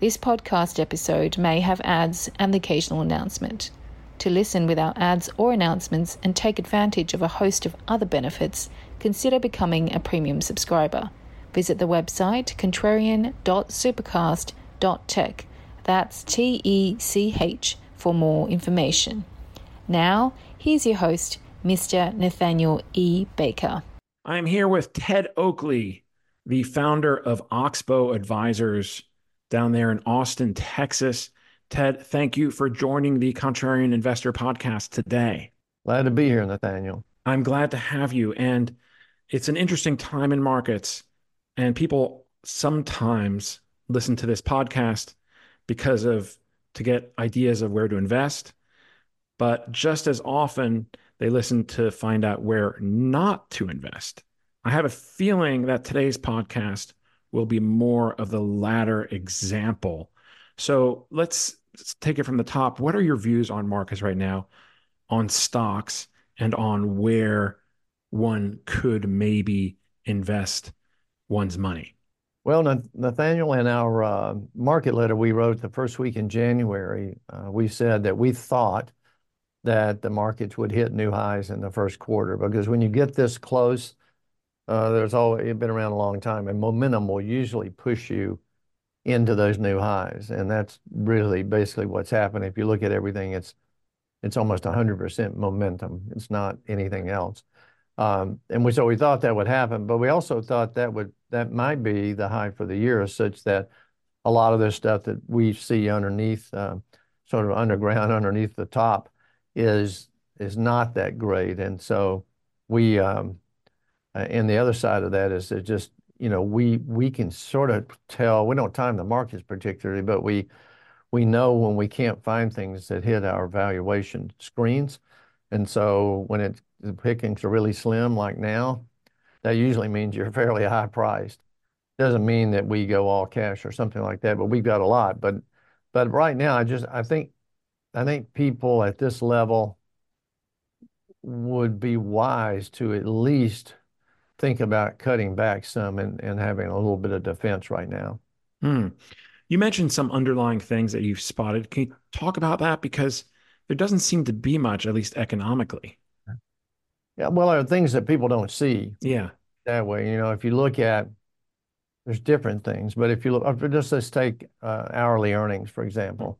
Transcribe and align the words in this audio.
This 0.00 0.16
podcast 0.16 0.78
episode 0.78 1.38
may 1.38 1.58
have 1.58 1.80
ads 1.82 2.30
and 2.38 2.54
the 2.54 2.58
occasional 2.58 3.00
announcement. 3.00 3.72
To 4.18 4.30
listen 4.30 4.68
without 4.68 4.96
ads 4.96 5.28
or 5.36 5.52
announcements 5.52 6.18
and 6.22 6.36
take 6.36 6.60
advantage 6.60 7.14
of 7.14 7.22
a 7.22 7.26
host 7.26 7.66
of 7.66 7.74
other 7.88 8.06
benefits, 8.06 8.70
consider 9.00 9.40
becoming 9.40 9.92
a 9.92 9.98
premium 9.98 10.40
subscriber. 10.40 11.10
Visit 11.52 11.78
the 11.78 11.88
website 11.88 12.54
contrarian.supercast.tech. 12.54 15.46
That's 15.82 16.22
T 16.22 16.60
E 16.62 16.96
C 17.00 17.34
H 17.40 17.76
for 17.96 18.14
more 18.14 18.48
information. 18.48 19.24
Now, 19.88 20.32
here's 20.56 20.86
your 20.86 20.98
host, 20.98 21.38
Mr. 21.64 22.14
Nathaniel 22.14 22.82
E. 22.92 23.26
Baker. 23.34 23.82
I'm 24.24 24.46
here 24.46 24.68
with 24.68 24.92
Ted 24.92 25.26
Oakley, 25.36 26.04
the 26.46 26.62
founder 26.62 27.16
of 27.16 27.42
Oxbow 27.50 28.12
Advisors 28.12 29.02
down 29.50 29.72
there 29.72 29.90
in 29.90 30.02
Austin, 30.06 30.54
Texas. 30.54 31.30
Ted, 31.70 32.06
thank 32.06 32.36
you 32.36 32.50
for 32.50 32.68
joining 32.68 33.18
the 33.18 33.32
Contrarian 33.32 33.92
Investor 33.92 34.32
podcast 34.32 34.90
today. 34.90 35.52
Glad 35.84 36.02
to 36.02 36.10
be 36.10 36.28
here, 36.28 36.44
Nathaniel. 36.44 37.04
I'm 37.24 37.42
glad 37.42 37.70
to 37.72 37.76
have 37.76 38.12
you. 38.12 38.32
And 38.32 38.74
it's 39.28 39.48
an 39.48 39.56
interesting 39.56 39.96
time 39.96 40.32
in 40.32 40.42
markets. 40.42 41.02
And 41.56 41.76
people 41.76 42.26
sometimes 42.44 43.60
listen 43.88 44.16
to 44.16 44.26
this 44.26 44.40
podcast 44.40 45.14
because 45.66 46.04
of 46.04 46.36
to 46.74 46.82
get 46.82 47.12
ideas 47.18 47.62
of 47.62 47.70
where 47.70 47.88
to 47.88 47.96
invest. 47.96 48.52
But 49.38 49.70
just 49.72 50.06
as 50.06 50.20
often, 50.24 50.86
they 51.18 51.30
listen 51.30 51.64
to 51.66 51.90
find 51.90 52.24
out 52.24 52.42
where 52.42 52.76
not 52.80 53.50
to 53.52 53.68
invest. 53.68 54.22
I 54.64 54.70
have 54.70 54.84
a 54.84 54.90
feeling 54.90 55.66
that 55.66 55.84
today's 55.84 56.18
podcast 56.18 56.92
will 57.32 57.46
be 57.46 57.60
more 57.60 58.14
of 58.14 58.30
the 58.30 58.40
latter 58.40 59.04
example. 59.04 60.10
So 60.56 61.06
let's, 61.10 61.56
let's 61.76 61.94
take 61.94 62.18
it 62.18 62.24
from 62.24 62.36
the 62.36 62.44
top. 62.44 62.80
What 62.80 62.96
are 62.96 63.02
your 63.02 63.16
views 63.16 63.50
on 63.50 63.68
markets 63.68 64.02
right 64.02 64.16
now, 64.16 64.48
on 65.08 65.28
stocks, 65.28 66.08
and 66.38 66.54
on 66.54 66.98
where 66.98 67.58
one 68.10 68.60
could 68.64 69.08
maybe 69.08 69.76
invest 70.04 70.72
one's 71.28 71.58
money? 71.58 71.96
Well, 72.44 72.62
Nathaniel, 72.94 73.52
in 73.52 73.66
our 73.66 74.02
uh, 74.02 74.34
market 74.54 74.94
letter 74.94 75.14
we 75.14 75.32
wrote 75.32 75.60
the 75.60 75.68
first 75.68 75.98
week 75.98 76.16
in 76.16 76.30
January, 76.30 77.18
uh, 77.28 77.50
we 77.50 77.68
said 77.68 78.04
that 78.04 78.16
we 78.16 78.32
thought 78.32 78.90
that 79.64 80.00
the 80.00 80.08
markets 80.08 80.56
would 80.56 80.72
hit 80.72 80.92
new 80.92 81.10
highs 81.10 81.50
in 81.50 81.60
the 81.60 81.70
first 81.70 81.98
quarter 81.98 82.38
because 82.38 82.68
when 82.68 82.80
you 82.80 82.88
get 82.88 83.14
this 83.14 83.36
close 83.36 83.94
there's 84.68 85.14
always 85.14 85.54
been 85.56 85.70
around 85.70 85.92
a 85.92 85.96
long 85.96 86.20
time, 86.20 86.48
and 86.48 86.60
momentum 86.60 87.08
will 87.08 87.20
usually 87.20 87.70
push 87.70 88.10
you 88.10 88.38
into 89.04 89.34
those 89.34 89.58
new 89.58 89.78
highs, 89.78 90.30
and 90.30 90.50
that's 90.50 90.78
really 90.92 91.42
basically 91.42 91.86
what's 91.86 92.10
happened. 92.10 92.44
If 92.44 92.58
you 92.58 92.66
look 92.66 92.82
at 92.82 92.92
everything, 92.92 93.32
it's 93.32 93.54
it's 94.22 94.36
almost 94.36 94.64
100% 94.64 95.36
momentum. 95.36 96.02
It's 96.14 96.30
not 96.30 96.58
anything 96.68 97.08
else. 97.08 97.44
Um, 97.98 98.40
and 98.50 98.74
so 98.74 98.84
we 98.86 98.96
thought 98.96 99.22
that 99.22 99.34
would 99.34 99.48
happen, 99.48 99.86
but 99.86 99.98
we 99.98 100.08
also 100.08 100.40
thought 100.42 100.74
that 100.74 100.92
would 100.92 101.12
that 101.30 101.52
might 101.52 101.82
be 101.82 102.12
the 102.12 102.28
high 102.28 102.50
for 102.50 102.66
the 102.66 102.76
year, 102.76 103.06
such 103.06 103.44
that 103.44 103.70
a 104.24 104.30
lot 104.30 104.52
of 104.52 104.60
this 104.60 104.76
stuff 104.76 105.04
that 105.04 105.18
we 105.28 105.52
see 105.52 105.88
underneath, 105.90 106.52
uh, 106.54 106.76
sort 107.26 107.46
of 107.46 107.52
underground, 107.52 108.12
underneath 108.12 108.54
the 108.56 108.66
top, 108.66 109.08
is 109.56 110.10
is 110.38 110.56
not 110.56 110.94
that 110.94 111.18
great, 111.18 111.58
and 111.60 111.80
so 111.80 112.24
we 112.68 112.98
um, 112.98 113.30
uh, 113.30 113.32
Uh, 114.18 114.22
and 114.30 114.50
the 114.50 114.58
other 114.58 114.74
side 114.74 115.04
of 115.04 115.12
that 115.12 115.32
is 115.32 115.50
that 115.50 115.62
just, 115.62 115.92
you 116.18 116.28
know, 116.28 116.42
we 116.42 116.78
we 116.78 117.10
can 117.10 117.30
sort 117.30 117.70
of 117.70 117.86
tell, 118.08 118.46
we 118.46 118.56
don't 118.56 118.74
time 118.74 118.96
the 118.96 119.04
markets 119.04 119.44
particularly, 119.44 120.02
but 120.02 120.22
we 120.22 120.48
we 121.12 121.24
know 121.26 121.54
when 121.54 121.76
we 121.76 121.88
can't 121.88 122.22
find 122.24 122.52
things 122.54 122.88
that 122.88 123.04
hit 123.04 123.24
our 123.24 123.48
valuation 123.48 124.32
screens. 124.40 125.00
And 125.52 125.68
so 125.68 126.24
when 126.28 126.56
the 126.80 126.94
pickings 126.94 127.44
are 127.44 127.50
really 127.50 127.72
slim 127.74 128.16
like 128.16 128.38
now, 128.38 128.86
that 129.44 129.52
usually 129.52 129.88
means 129.88 130.16
you're 130.16 130.32
fairly 130.34 130.64
high 130.64 130.88
priced. 130.88 131.40
Doesn't 131.98 132.26
mean 132.26 132.52
that 132.52 132.66
we 132.66 132.86
go 132.86 133.08
all 133.08 133.26
cash 133.26 133.66
or 133.66 133.72
something 133.72 134.02
like 134.02 134.22
that, 134.22 134.38
but 134.38 134.46
we've 134.46 134.64
got 134.64 134.82
a 134.82 134.86
lot. 134.86 135.20
But 135.20 135.36
but 135.94 136.12
right 136.12 136.36
now, 136.36 136.56
I 136.58 136.64
just 136.64 136.86
I 136.90 137.02
think 137.04 137.32
I 137.94 138.04
think 138.04 138.34
people 138.34 138.84
at 138.84 138.98
this 138.98 139.22
level 139.22 139.78
would 141.22 141.78
be 141.80 141.96
wise 141.96 142.68
to 142.70 142.92
at 142.94 143.06
least 143.06 143.74
think 144.38 144.60
about 144.60 144.98
cutting 144.98 145.34
back 145.34 145.64
some 145.64 145.98
and, 145.98 146.20
and 146.20 146.38
having 146.38 146.68
a 146.68 146.74
little 146.74 146.96
bit 146.96 147.12
of 147.12 147.22
defense 147.22 147.70
right 147.70 147.88
now. 147.88 148.20
Hmm. 148.62 148.88
You 149.48 149.58
mentioned 149.58 149.92
some 149.92 150.10
underlying 150.10 150.60
things 150.60 150.92
that 150.92 151.02
you've 151.02 151.20
spotted. 151.20 151.70
Can 151.70 151.84
you 151.84 151.96
talk 152.12 152.36
about 152.36 152.58
that? 152.60 152.82
Because 152.82 153.24
there 153.66 153.76
doesn't 153.76 154.00
seem 154.00 154.24
to 154.24 154.32
be 154.32 154.58
much, 154.58 154.86
at 154.86 154.94
least 154.94 155.16
economically. 155.16 155.98
Yeah, 157.16 157.28
well, 157.28 157.48
there 157.48 157.58
are 157.58 157.64
things 157.64 157.92
that 157.94 158.06
people 158.06 158.28
don't 158.28 158.50
see. 158.50 158.92
Yeah. 159.00 159.30
That 159.66 159.86
way, 159.86 160.10
you 160.10 160.18
know, 160.18 160.30
if 160.30 160.44
you 160.44 160.52
look 160.52 160.78
at, 160.78 161.08
there's 162.04 162.20
different 162.20 162.64
things, 162.64 162.94
but 162.94 163.10
if 163.10 163.24
you 163.24 163.32
look, 163.32 163.70
just 163.70 163.92
let's 163.92 164.08
take 164.08 164.46
uh, 164.62 164.88
hourly 164.92 165.34
earnings, 165.34 165.68
for 165.68 165.84
example 165.84 166.38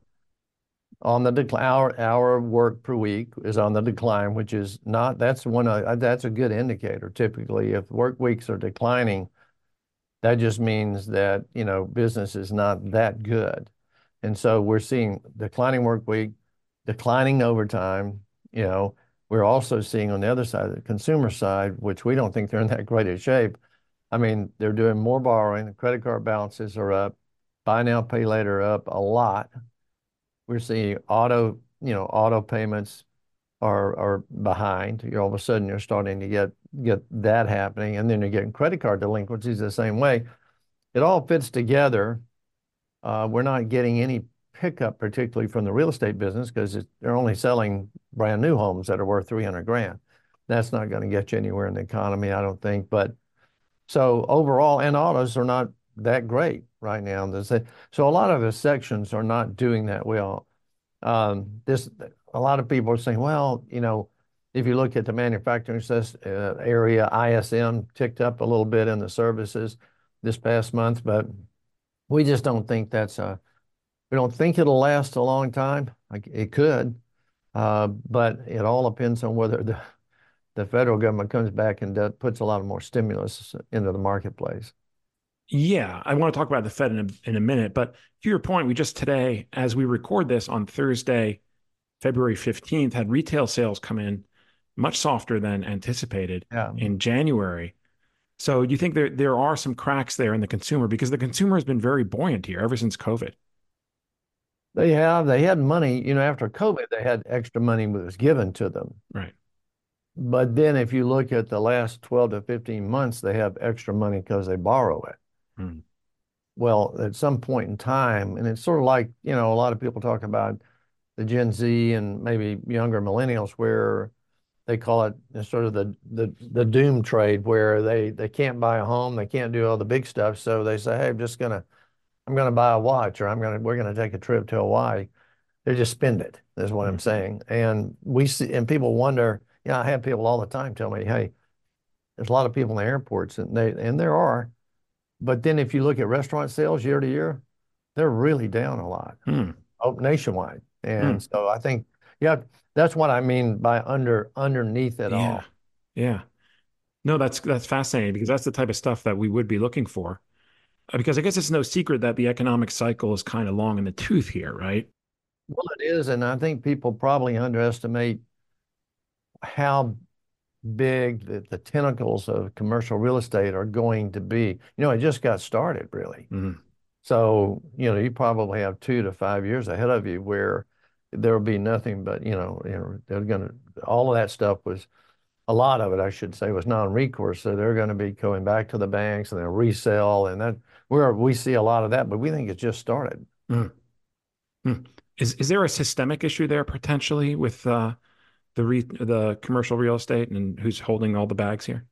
on 1.03 1.23
the 1.23 1.31
decline. 1.31 1.65
Our, 1.65 2.01
our 2.01 2.41
work 2.41 2.83
per 2.83 2.95
week 2.95 3.29
is 3.45 3.59
on 3.59 3.73
the 3.73 3.81
decline, 3.81 4.35
which 4.35 4.53
is 4.53 4.79
not, 4.85 5.19
that's 5.19 5.47
one, 5.47 5.69
uh, 5.69 5.97
that's 5.97 6.25
a 6.25 6.31
good 6.31 6.53
indicator 6.53 7.11
typically. 7.11 7.73
If 7.73 7.91
work 7.91 8.19
weeks 8.19 8.51
are 8.51 8.59
declining, 8.59 9.29
that 10.23 10.37
just 10.37 10.59
means 10.59 11.07
that, 11.07 11.45
you 11.55 11.65
know, 11.65 11.85
business 11.85 12.35
is 12.35 12.53
not 12.53 12.91
that 12.91 13.23
good. 13.23 13.71
And 14.23 14.37
so 14.37 14.61
we're 14.61 14.81
seeing 14.81 15.21
declining 15.37 15.85
work 15.85 16.03
week, 16.07 16.33
declining 16.87 17.43
overtime, 17.43 18.21
you 18.51 18.65
know, 18.65 18.97
we're 19.29 19.45
also 19.45 19.81
seeing 19.81 20.11
on 20.11 20.21
the 20.21 20.27
other 20.27 20.45
side, 20.45 20.75
the 20.75 20.81
consumer 20.81 21.31
side, 21.31 21.75
which 21.79 22.05
we 22.05 22.15
don't 22.15 22.33
think 22.33 22.51
they're 22.51 22.61
in 22.61 22.67
that 22.69 22.87
great 22.87 23.07
a 23.07 23.19
shape. 23.19 23.59
I 24.11 24.17
mean, 24.17 24.51
they're 24.59 24.73
doing 24.73 24.99
more 24.99 25.21
borrowing, 25.21 25.67
the 25.67 25.73
credit 25.73 26.03
card 26.03 26.25
balances 26.25 26.77
are 26.79 26.93
up, 26.93 27.17
buy 27.65 27.83
now, 27.83 28.01
pay 28.01 28.25
later 28.25 28.63
up 28.63 28.89
a 28.89 28.99
lot. 28.99 29.51
We're 30.49 30.59
seeing 30.59 30.99
auto, 31.09 31.61
you 31.81 31.95
know, 31.95 32.07
auto 32.07 32.43
payments 32.43 33.05
are 33.61 33.97
are 33.99 34.19
behind. 34.43 35.03
You're 35.05 35.21
all 35.23 35.29
of 35.29 35.35
a 35.35 35.39
sudden 35.39 35.69
you're 35.69 35.79
starting 35.79 36.21
to 36.21 36.29
get 36.29 36.51
get 36.83 37.03
that 37.23 37.49
happening, 37.49 37.97
and 37.97 38.11
then 38.11 38.21
you're 38.21 38.31
getting 38.31 38.53
credit 38.53 38.81
card 38.81 39.01
delinquencies 39.01 39.59
the 39.59 39.71
same 39.71 40.01
way. 40.01 40.25
It 40.95 41.03
all 41.03 41.27
fits 41.27 41.51
together. 41.51 42.21
Uh, 43.03 43.29
we're 43.31 43.43
not 43.43 43.69
getting 43.69 44.01
any 44.01 44.23
pickup, 44.55 44.99
particularly 44.99 45.49
from 45.49 45.65
the 45.65 45.73
real 45.73 45.89
estate 45.91 46.19
business, 46.19 46.51
because 46.51 46.77
they're 47.01 47.17
only 47.17 47.35
selling 47.35 47.91
brand 48.15 48.43
new 48.43 48.57
homes 48.57 48.89
that 48.89 49.01
are 49.01 49.05
worth 49.05 49.29
300 49.29 49.65
grand. 49.65 49.99
That's 50.49 50.73
not 50.73 50.89
going 50.89 51.03
to 51.03 51.09
get 51.09 51.31
you 51.33 51.39
anywhere 51.39 51.67
in 51.67 51.75
the 51.75 51.81
economy, 51.81 52.33
I 52.33 52.41
don't 52.41 52.61
think. 52.61 52.91
But 52.91 53.15
so 53.89 54.25
overall, 54.29 54.81
and 54.81 54.97
autos 54.97 55.37
are 55.37 55.45
not 55.45 55.69
that 56.03 56.27
great 56.29 56.65
right 56.81 57.03
now. 57.03 57.43
So 57.43 58.09
a 58.09 58.11
lot 58.11 58.31
of 58.31 58.41
the 58.43 58.53
sections 58.53 59.13
are 59.13 59.23
not 59.23 59.57
doing 59.57 59.87
that 59.87 60.07
well. 60.07 60.47
Um, 61.03 61.63
this 61.67 61.89
a 62.35 62.41
lot 62.41 62.61
of 62.61 62.69
people 62.69 62.93
are 62.93 62.97
saying, 62.99 63.21
well, 63.21 63.65
you 63.71 63.81
know, 63.81 64.11
if 64.55 64.67
you 64.67 64.77
look 64.77 64.97
at 64.97 65.07
the 65.07 65.13
manufacturing 65.13 65.83
uh, 65.91 66.55
area, 66.61 67.09
ISM 67.13 67.89
ticked 67.95 68.21
up 68.21 68.41
a 68.41 68.45
little 68.45 68.65
bit 68.65 68.89
in 68.89 68.99
the 68.99 69.09
services 69.09 69.77
this 70.23 70.39
past 70.39 70.75
month, 70.75 71.05
but 71.05 71.27
We 72.09 72.25
just 72.25 72.45
don't 72.45 72.67
think 72.67 72.91
that's 72.91 73.19
a, 73.19 73.41
we 74.11 74.17
don't 74.17 74.35
think 74.35 74.59
it'll 74.59 74.79
last 74.81 75.17
a 75.17 75.23
long 75.23 75.53
time. 75.53 75.91
It 76.13 76.53
could, 76.53 77.01
uh, 77.55 77.89
but 77.89 78.41
it 78.49 78.63
all 78.65 78.91
depends 78.91 79.25
on 79.25 79.37
whether 79.37 79.63
the 79.63 79.81
the 80.57 80.67
federal 80.67 80.99
government 80.99 81.31
comes 81.31 81.51
back 81.51 81.83
and 81.83 81.97
puts 82.21 82.41
a 82.41 82.45
lot 82.45 82.65
more 82.65 82.81
stimulus 82.81 83.55
into 83.73 83.93
the 83.93 83.99
marketplace. 83.99 84.73
Yeah, 85.49 86.03
I 86.05 86.15
want 86.15 86.33
to 86.33 86.39
talk 86.39 86.49
about 86.49 86.65
the 86.65 86.71
Fed 86.71 86.93
in 86.93 86.99
a, 86.99 87.31
in 87.31 87.37
a 87.37 87.41
minute, 87.41 87.73
but 87.73 87.95
to 88.23 88.29
your 88.29 88.39
point, 88.39 88.67
we 88.67 88.75
just 88.75 88.97
today, 88.97 89.47
as 89.53 89.75
we 89.75 89.87
record 89.87 90.29
this 90.29 90.49
on 90.49 90.67
Thursday, 90.67 91.41
February 92.03 92.35
15th, 92.35 92.93
had 92.93 93.11
retail 93.11 93.47
sales 93.47 93.79
come 93.79 93.99
in 93.99 94.25
much 94.77 94.99
softer 94.99 95.41
than 95.41 95.65
anticipated 95.65 96.45
yeah. 96.53 96.73
in 96.77 96.99
January. 96.99 97.75
So 98.39 98.65
do 98.65 98.71
you 98.71 98.79
think 98.79 98.95
there 98.95 99.11
there 99.11 99.37
are 99.37 99.57
some 99.57 99.75
cracks 99.75 100.17
there 100.17 100.33
in 100.33 100.41
the 100.41 100.47
consumer 100.47 100.87
because 100.87 101.11
the 101.11 101.19
consumer 101.19 101.57
has 101.57 101.65
been 101.65 101.81
very 101.81 102.05
buoyant 102.05 102.47
here 102.47 102.61
ever 102.61 102.77
since 102.77 102.97
COVID? 102.97 103.33
They 104.75 104.93
have. 104.93 105.27
They 105.27 105.43
had 105.43 105.59
money, 105.59 106.07
you 106.07 106.15
know, 106.15 106.21
after 106.21 106.49
COVID, 106.49 106.85
they 106.91 107.03
had 107.03 107.23
extra 107.27 107.61
money 107.61 107.87
that 107.87 107.93
was 107.93 108.17
given 108.17 108.53
to 108.55 108.69
them. 108.69 108.95
Right. 109.13 109.33
But 110.17 110.55
then 110.55 110.77
if 110.77 110.93
you 110.93 111.09
look 111.09 111.33
at 111.33 111.49
the 111.49 111.61
last 111.61 112.03
12 112.03 112.31
to 112.31 112.41
15 112.43 112.89
months, 112.89 113.21
they 113.21 113.35
have 113.35 113.57
extra 113.61 113.95
money 113.95 114.19
because 114.19 114.47
they 114.47 114.57
borrow 114.57 115.03
it. 115.03 115.17
Hmm. 115.59 115.81
Well, 116.57 116.97
at 117.01 117.15
some 117.15 117.41
point 117.41 117.69
in 117.69 117.77
time, 117.77 118.37
and 118.37 118.47
it's 118.47 118.63
sort 118.63 118.79
of 118.79 118.85
like, 118.85 119.11
you 119.23 119.33
know, 119.33 119.53
a 119.53 119.55
lot 119.55 119.73
of 119.73 119.81
people 119.81 120.01
talk 120.01 120.23
about 120.23 120.61
the 121.17 121.25
Gen 121.25 121.53
Z 121.53 121.93
and 121.93 122.23
maybe 122.23 122.59
younger 122.67 123.03
millennials 123.03 123.51
where 123.51 124.13
they 124.67 124.77
call 124.77 125.05
it 125.05 125.15
sort 125.45 125.65
of 125.65 125.73
the, 125.73 125.97
the 126.13 126.35
the 126.53 126.65
doom 126.65 127.03
trade 127.03 127.45
where 127.45 127.83
they 127.83 128.11
they 128.11 128.29
can't 128.29 128.61
buy 128.61 128.79
a 128.79 128.85
home, 128.85 129.17
they 129.17 129.27
can't 129.27 129.53
do 129.53 129.67
all 129.67 129.77
the 129.77 129.85
big 129.85 130.07
stuff, 130.07 130.39
so 130.39 130.63
they 130.65 130.79
say, 130.79 130.97
"Hey, 130.97 131.09
I'm 131.09 131.19
just 131.19 131.39
gonna 131.39 131.65
I'm 132.27 132.35
gonna 132.37 132.53
buy 132.53 132.73
a 132.73 132.79
watch, 132.79 133.21
or 133.21 133.29
I'm 133.29 133.41
gonna 133.41 133.59
we're 133.61 133.77
gonna 133.77 133.95
take 133.95 134.15
a 134.15 134.19
trip 134.19 134.49
to 134.49 134.57
Hawaii." 134.57 135.09
They 135.65 135.75
just 135.75 135.93
spend 135.93 136.21
it. 136.21 136.41
Is 136.57 136.73
what 136.73 136.87
I'm 136.87 136.95
mm-hmm. 136.95 137.01
saying, 137.01 137.43
and 137.49 137.97
we 138.03 138.27
see 138.27 138.53
and 138.53 138.69
people 138.69 138.95
wonder. 138.95 139.43
You 139.65 139.73
know, 139.73 139.79
I 139.79 139.85
have 139.85 140.03
people 140.03 140.27
all 140.27 140.41
the 140.41 140.47
time 140.47 140.75
tell 140.75 140.91
me, 140.91 141.05
"Hey, 141.05 141.33
there's 142.17 142.29
a 142.29 142.33
lot 142.33 142.47
of 142.47 142.53
people 142.53 142.73
in 142.73 142.85
the 142.85 142.91
airports, 142.91 143.39
and 143.39 143.57
they 143.57 143.71
and 143.71 143.99
there 143.99 144.15
are, 144.15 144.51
but 145.21 145.43
then 145.43 145.59
if 145.59 145.75
you 145.75 145.83
look 145.83 145.99
at 145.99 146.07
restaurant 146.07 146.51
sales 146.51 146.85
year 146.85 147.01
to 147.01 147.07
year, 147.07 147.43
they're 147.97 148.11
really 148.11 148.49
down 148.49 148.79
a 148.79 148.89
lot, 148.89 149.17
hmm. 149.25 149.51
oh, 149.81 149.93
nationwide, 149.93 150.63
and 150.83 151.15
hmm. 151.15 151.19
so 151.19 151.49
I 151.49 151.59
think 151.59 151.87
yeah, 152.21 152.37
that's 152.75 152.97
what 152.97 153.11
I 153.11 153.21
mean 153.21 153.59
by 153.59 153.81
under 153.81 154.31
underneath 154.37 155.01
it 155.01 155.13
yeah. 155.13 155.19
all. 155.19 155.45
Yeah. 155.95 156.21
No, 157.05 157.19
that's 157.19 157.41
that's 157.41 157.67
fascinating 157.67 158.13
because 158.13 158.29
that's 158.29 158.45
the 158.45 158.53
type 158.53 158.69
of 158.69 158.77
stuff 158.77 159.05
that 159.05 159.17
we 159.17 159.29
would 159.29 159.49
be 159.49 159.59
looking 159.59 159.87
for. 159.87 160.21
Uh, 160.93 160.99
because 160.99 161.19
I 161.19 161.21
guess 161.21 161.37
it's 161.37 161.51
no 161.51 161.63
secret 161.63 162.01
that 162.03 162.17
the 162.17 162.29
economic 162.29 162.71
cycle 162.71 163.13
is 163.15 163.23
kind 163.23 163.49
of 163.49 163.55
long 163.55 163.79
in 163.79 163.85
the 163.85 163.93
tooth 163.93 164.29
here, 164.29 164.53
right? 164.53 164.89
Well, 165.49 165.65
it 165.79 165.85
is, 165.85 166.09
and 166.09 166.25
I 166.25 166.37
think 166.37 166.63
people 166.63 166.93
probably 166.93 167.37
underestimate 167.37 168.21
how 169.43 169.97
big 170.77 171.25
the, 171.27 171.45
the 171.51 171.59
tentacles 171.59 172.29
of 172.29 172.55
commercial 172.55 172.99
real 172.99 173.17
estate 173.17 173.55
are 173.55 173.65
going 173.65 174.13
to 174.13 174.21
be. 174.21 174.59
You 174.77 174.85
know, 174.85 174.91
it 174.91 174.99
just 174.99 175.23
got 175.23 175.41
started, 175.41 175.89
really. 175.93 176.27
Mm-hmm. 176.31 176.61
So, 177.03 177.63
you 177.77 177.93
know, 177.93 177.99
you 177.99 178.11
probably 178.11 178.61
have 178.61 178.81
two 178.81 179.03
to 179.03 179.13
five 179.13 179.47
years 179.47 179.69
ahead 179.69 179.91
of 179.91 180.07
you 180.07 180.21
where 180.21 180.67
there 181.13 181.33
will 181.33 181.45
be 181.45 181.59
nothing 181.59 182.05
but 182.05 182.25
you 182.25 182.33
know 182.33 182.61
you 182.65 182.73
know 182.73 182.99
they're 183.07 183.21
going 183.21 183.49
to 183.49 183.85
all 183.85 184.11
of 184.11 184.17
that 184.17 184.31
stuff 184.31 184.59
was 184.65 184.87
a 185.47 185.55
lot 185.55 185.81
of 185.81 185.93
it 185.93 186.01
I 186.01 186.11
should 186.11 186.35
say 186.35 186.53
was 186.53 186.67
non-recourse 186.67 187.41
so 187.41 187.57
they're 187.57 187.75
going 187.75 187.89
to 187.89 187.95
be 187.95 188.11
going 188.11 188.45
back 188.45 188.69
to 188.69 188.79
the 188.79 188.87
banks 188.87 189.33
and 189.33 189.41
they'll 189.41 189.49
resell 189.49 190.27
and 190.27 190.41
that 190.41 190.57
where 190.89 191.13
we 191.13 191.33
see 191.33 191.55
a 191.55 191.63
lot 191.63 191.85
of 191.85 191.91
that 191.93 192.11
but 192.11 192.19
we 192.19 192.31
think 192.31 192.51
it's 192.51 192.61
just 192.61 192.81
started. 192.81 193.25
Mm. 193.51 193.73
Mm. 194.67 194.87
Is 195.17 195.35
is 195.35 195.49
there 195.49 195.65
a 195.65 195.69
systemic 195.69 196.25
issue 196.25 196.47
there 196.47 196.65
potentially 196.65 197.35
with 197.35 197.67
uh, 197.67 197.95
the 198.59 198.65
re- 198.65 198.83
the 198.83 199.39
commercial 199.41 199.77
real 199.77 199.95
estate 199.95 200.31
and 200.31 200.59
who's 200.59 200.81
holding 200.81 201.15
all 201.15 201.29
the 201.29 201.35
bags 201.35 201.65
here? 201.65 201.87